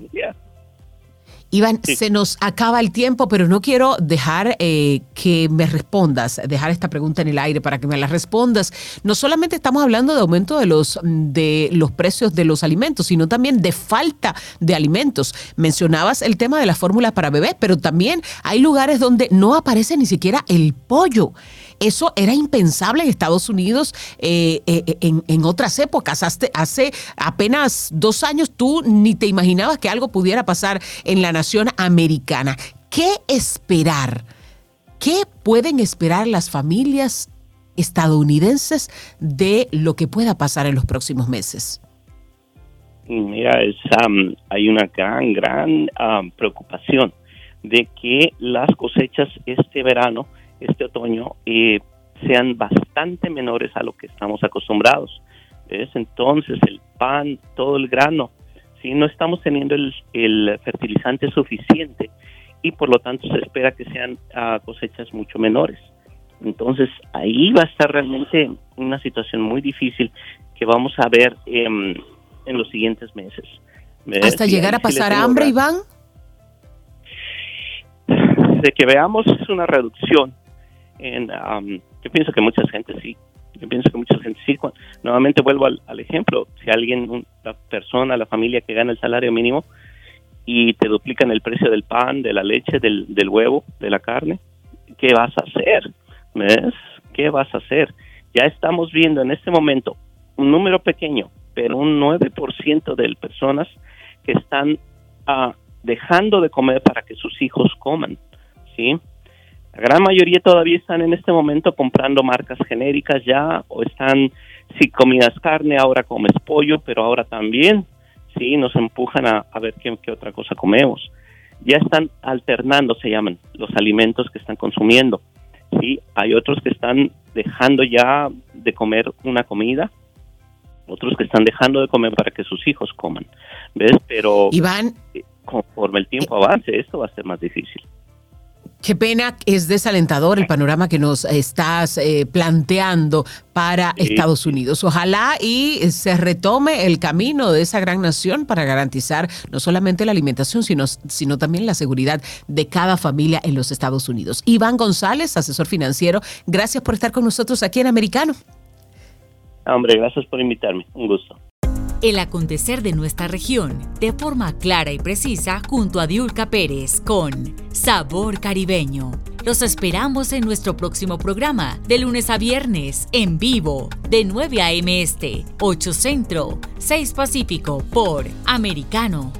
Iván, 1.52 1.82
se 1.84 2.10
nos 2.10 2.38
acaba 2.40 2.80
el 2.80 2.92
tiempo, 2.92 3.28
pero 3.28 3.48
no 3.50 3.60
quiero 3.60 3.98
dejar 4.02 4.56
eh, 4.60 5.02
que 5.14 5.50
me 5.50 5.66
respondas, 5.66 6.40
dejar 6.48 6.72
esta 6.72 6.90
pregunta 6.90 7.22
en 7.22 7.28
el 7.28 7.38
aire 7.38 7.60
para 7.60 7.78
que 7.78 7.88
me 7.88 7.98
la 7.98 8.08
respondas. 8.08 8.72
No 9.04 9.16
solamente 9.16 9.58
estamos 9.58 9.84
hablando 9.84 10.16
de 10.16 10.22
aumento 10.22 10.58
de 10.58 10.66
los, 10.66 10.98
de 11.04 11.70
los 11.74 11.92
precios 11.92 12.34
de 12.34 12.46
los 12.46 12.64
alimentos, 12.64 13.08
sino 13.08 13.28
también 13.28 13.62
de 13.62 13.74
falta 13.74 14.34
de 14.62 14.76
alimentos. 14.76 15.36
Mencionabas 15.58 16.22
el 16.22 16.38
tema 16.38 16.58
de 16.58 16.66
la 16.66 16.74
fórmula 16.74 17.12
para 17.12 17.30
bebés, 17.30 17.56
pero 17.60 17.78
también 17.78 18.22
hay 18.44 18.60
lugares 18.60 19.00
donde 19.00 19.28
no 19.30 19.56
aparece 19.56 19.98
ni 19.98 20.06
siquiera 20.06 20.46
el 20.48 20.74
pollo. 20.74 21.34
Eso 21.82 22.14
era 22.16 22.34
impensable 22.34 23.02
en 23.02 23.10
Estados 23.10 23.50
Unidos 23.50 23.94
eh, 24.20 24.62
eh, 24.68 24.98
en, 25.02 25.46
otras 25.46 25.80
épocas. 25.80 26.22
Hace, 26.22 26.92
apenas 27.18 27.90
dos 27.92 28.24
años 28.24 28.52
tú 28.56 28.84
ni 28.86 29.16
te 29.16 29.26
imaginabas 29.26 29.80
que 29.80 29.90
algo 29.90 30.10
pudiera 30.10 30.46
pasar 30.46 30.80
en 31.06 31.24
la 31.24 31.32
nación 31.32 31.70
americana. 31.78 32.56
¿Qué 32.92 33.10
esperar? 33.28 34.26
¿Qué 35.00 35.24
pueden 35.44 35.80
esperar 35.80 36.28
las 36.28 36.52
familias 36.52 37.32
estadounidenses 37.76 38.90
de 39.20 39.68
lo 39.72 39.96
que 39.96 40.08
pueda 40.08 40.38
pasar 40.38 40.68
en 40.68 40.76
los 40.76 40.86
próximos 40.86 41.28
meses? 41.30 41.82
Mira, 43.08 43.60
hay 44.50 44.70
una 44.70 44.86
gran, 44.96 45.34
gran 45.34 45.90
preocupación 46.38 47.12
de 47.64 47.90
que 48.00 48.34
las 48.38 48.70
cosechas 48.76 49.30
este 49.48 49.82
verano 49.82 50.28
este 50.62 50.86
otoño 50.86 51.36
eh, 51.46 51.80
sean 52.26 52.58
bastante 52.58 53.30
menores 53.30 53.72
a 53.76 53.84
lo 53.84 53.94
que 53.94 54.08
estamos 54.08 54.44
acostumbrados. 54.44 55.22
Entonces 55.70 56.60
el 56.68 56.82
pan, 56.98 57.40
todo 57.56 57.78
el 57.78 57.88
grano 57.88 58.32
¿sí? 58.82 58.94
No 58.94 59.06
estamos 59.06 59.42
teniendo 59.42 59.76
el, 59.76 60.60
fertilizante 60.64 61.30
suficiente 61.32 62.10
y 62.62 62.72
por 62.72 62.90
lo 62.90 63.00
tanto 63.00 63.28
se 63.28 63.40
espera 63.40 63.72
que 63.72 63.86
sean 63.86 64.18
ah, 64.36 64.60
cosechas 64.64 65.14
mucho 65.14 65.40
menores. 65.40 65.80
Entonces 66.44 66.90
ahí 67.14 67.52
va 67.54 67.64
a 67.64 67.66
estar 67.66 67.92
realmente 67.92 68.52
una 68.76 69.00
situación 69.02 69.42
muy 69.42 69.62
difícil 69.62 70.12
que 70.56 70.66
vamos 70.66 70.94
a 70.98 71.08
ver 71.10 71.36
em, 71.46 71.96
en 72.46 72.58
los 72.58 72.70
siguientes 72.70 73.16
meses. 73.16 73.46
¿Hasta 74.24 74.46
llegar 74.46 74.76
a 74.76 74.80
pasar 74.80 75.14
hambre, 75.14 75.48
Iván? 75.48 75.76
De 78.08 78.72
que 78.72 78.86
veamos 78.86 79.26
es 79.28 79.50
una 79.50 79.66
reducción. 79.66 80.34
En, 81.02 81.28
yo 82.04 82.12
pienso 82.12 82.32
que 82.32 82.42
mucha 82.42 82.66
gente 82.68 82.94
sí. 83.02 83.18
Yo 83.60 83.68
pienso 83.68 83.90
que 83.92 83.98
mucha 83.98 84.18
gente 84.20 84.40
sí. 84.46 84.58
nuevamente 85.04 85.42
vuelvo 85.42 85.66
al, 85.66 86.00
ejemplo. 86.00 86.48
Si 86.64 86.70
alguien, 86.70 87.26
la 87.44 87.54
persona, 87.54 88.16
la 88.16 88.26
familia 88.26 88.62
que 88.62 88.74
gana 88.74 88.92
el 88.92 89.00
salario 89.00 89.32
mínimo 89.32 89.66
y 90.46 90.74
te 90.74 90.88
duplican 90.88 91.32
el 91.32 91.42
precio 91.42 91.70
del 91.70 91.84
pan, 91.84 92.22
de 92.22 92.34
la 92.34 92.44
leche, 92.44 92.80
del, 92.80 93.14
del 93.14 93.30
huevo, 93.30 93.64
de 93.80 93.90
la 93.90 94.00
carne, 94.00 94.40
¿qué 94.98 95.14
vas 95.14 95.34
a 95.38 95.44
hacer? 95.44 95.92
¿Ves? 96.34 96.74
¿Qué 97.14 97.30
vas 97.30 97.54
a 97.54 97.58
hacer? 97.58 97.94
Ya 98.34 98.46
estamos 98.46 98.92
viendo 98.92 99.22
en 99.22 99.32
este 99.32 99.52
momento 99.52 99.98
un 100.38 100.52
número 100.52 100.80
pequeño, 100.80 101.30
pero 101.54 101.78
un 101.78 102.00
9% 102.00 102.96
de 102.96 103.16
personas 103.16 103.68
que 104.24 104.32
están 104.34 104.80
ah, 105.28 105.54
dejando 105.84 106.42
de 106.42 106.50
comer 106.50 106.82
para 106.82 107.02
que 107.02 107.16
sus 107.16 107.42
hijos 107.42 107.74
coman, 107.80 108.18
¿sí? 108.76 109.00
La 109.74 109.82
gran 109.82 110.04
mayoría 110.04 110.40
todavía 110.40 110.78
están 110.78 111.02
en 111.02 111.14
este 111.14 111.32
momento 111.32 111.74
comprando 111.74 112.24
marcas 112.24 112.58
genéricas 112.68 113.24
ya 113.26 113.64
o 113.68 113.84
están, 113.84 114.32
si 114.80 114.90
comías 114.90 115.34
carne, 115.42 115.78
ahora 115.78 116.04
comes 116.04 116.34
pollo, 116.46 116.80
pero 116.80 117.04
ahora 117.04 117.24
también, 117.24 117.86
sí, 118.38 118.58
nos 118.58 118.76
empujan 118.76 119.26
a, 119.28 119.60
ver 119.62 119.74
qué, 119.82 119.98
qué 120.02 120.12
otra 120.12 120.32
cosa 120.32 120.56
comemos. 120.56 121.12
Ya 121.64 121.78
están 121.78 122.10
alternando, 122.22 122.96
se 122.96 123.10
llaman, 123.10 123.38
los 123.54 123.70
alimentos 123.76 124.30
que 124.32 124.40
están 124.40 124.56
consumiendo. 124.56 125.22
Sí, 125.80 126.00
hay 126.16 126.34
otros 126.34 126.60
que 126.62 126.70
están 126.70 127.12
dejando 127.34 127.84
ya 127.84 128.28
de 128.54 128.74
comer 128.74 129.06
una 129.24 129.44
comida 129.44 129.90
otros 130.92 131.16
que 131.18 131.24
están 131.24 131.44
dejando 131.46 131.82
de 131.82 131.88
comer 131.88 132.14
para 132.14 132.32
que 132.32 132.44
sus 132.44 132.68
hijos 132.68 132.92
coman. 132.96 133.26
¿Ves? 133.74 133.94
Pero 134.08 134.50
Iván, 134.52 134.94
eh, 135.14 135.24
conforme 135.46 136.00
el 136.00 136.08
tiempo 136.08 136.36
avance, 136.36 136.78
esto 136.78 137.00
va 137.00 137.06
a 137.06 137.16
ser 137.16 137.26
más 137.26 137.40
difícil. 137.40 137.82
Qué 138.82 138.96
pena, 138.96 139.38
es 139.46 139.68
desalentador 139.68 140.40
el 140.40 140.48
panorama 140.48 140.90
que 140.90 140.98
nos 140.98 141.24
estás 141.26 142.00
eh, 142.00 142.26
planteando 142.26 143.26
para 143.54 143.94
Estados 143.96 144.48
Unidos. 144.48 144.84
Ojalá 144.84 145.36
y 145.40 145.80
se 145.92 146.18
retome 146.18 146.88
el 146.88 146.98
camino 146.98 147.52
de 147.52 147.62
esa 147.62 147.80
gran 147.80 148.02
nación 148.02 148.48
para 148.48 148.66
garantizar 148.66 149.30
no 149.52 149.60
solamente 149.60 150.04
la 150.04 150.12
alimentación, 150.12 150.64
sino, 150.64 150.88
sino 150.88 151.38
también 151.38 151.68
la 151.68 151.76
seguridad 151.76 152.24
de 152.48 152.68
cada 152.68 152.98
familia 152.98 153.40
en 153.44 153.54
los 153.54 153.72
Estados 153.72 154.10
Unidos. 154.10 154.42
Iván 154.46 154.78
González, 154.78 155.38
asesor 155.38 155.68
financiero, 155.68 156.20
gracias 156.48 156.84
por 156.84 156.96
estar 156.96 157.12
con 157.12 157.24
nosotros 157.24 157.62
aquí 157.62 157.82
en 157.82 157.88
Americano. 157.88 158.34
Hombre, 159.68 159.96
gracias 159.98 160.26
por 160.26 160.42
invitarme. 160.42 160.88
Un 160.96 161.08
gusto. 161.08 161.38
El 162.02 162.18
acontecer 162.18 162.82
de 162.82 162.94
nuestra 162.94 163.28
región 163.28 163.78
de 164.00 164.12
forma 164.12 164.54
clara 164.54 164.92
y 164.92 164.98
precisa 164.98 165.62
junto 165.70 166.00
a 166.00 166.08
Diulca 166.08 166.50
Pérez 166.50 167.00
con 167.00 167.56
Sabor 167.72 168.40
Caribeño. 168.40 169.12
Los 169.46 169.62
esperamos 169.62 170.34
en 170.34 170.44
nuestro 170.44 170.76
próximo 170.76 171.20
programa 171.20 171.80
de 171.88 172.00
lunes 172.00 172.32
a 172.32 172.40
viernes 172.40 173.08
en 173.12 173.38
vivo 173.38 173.88
de 174.10 174.26
9 174.26 174.62
a.m. 174.64 175.02
Este, 175.02 175.46
8 175.60 175.94
Centro, 175.94 176.60
6 176.80 177.14
Pacífico 177.14 177.84
por 177.92 178.26
Americano 178.46 179.32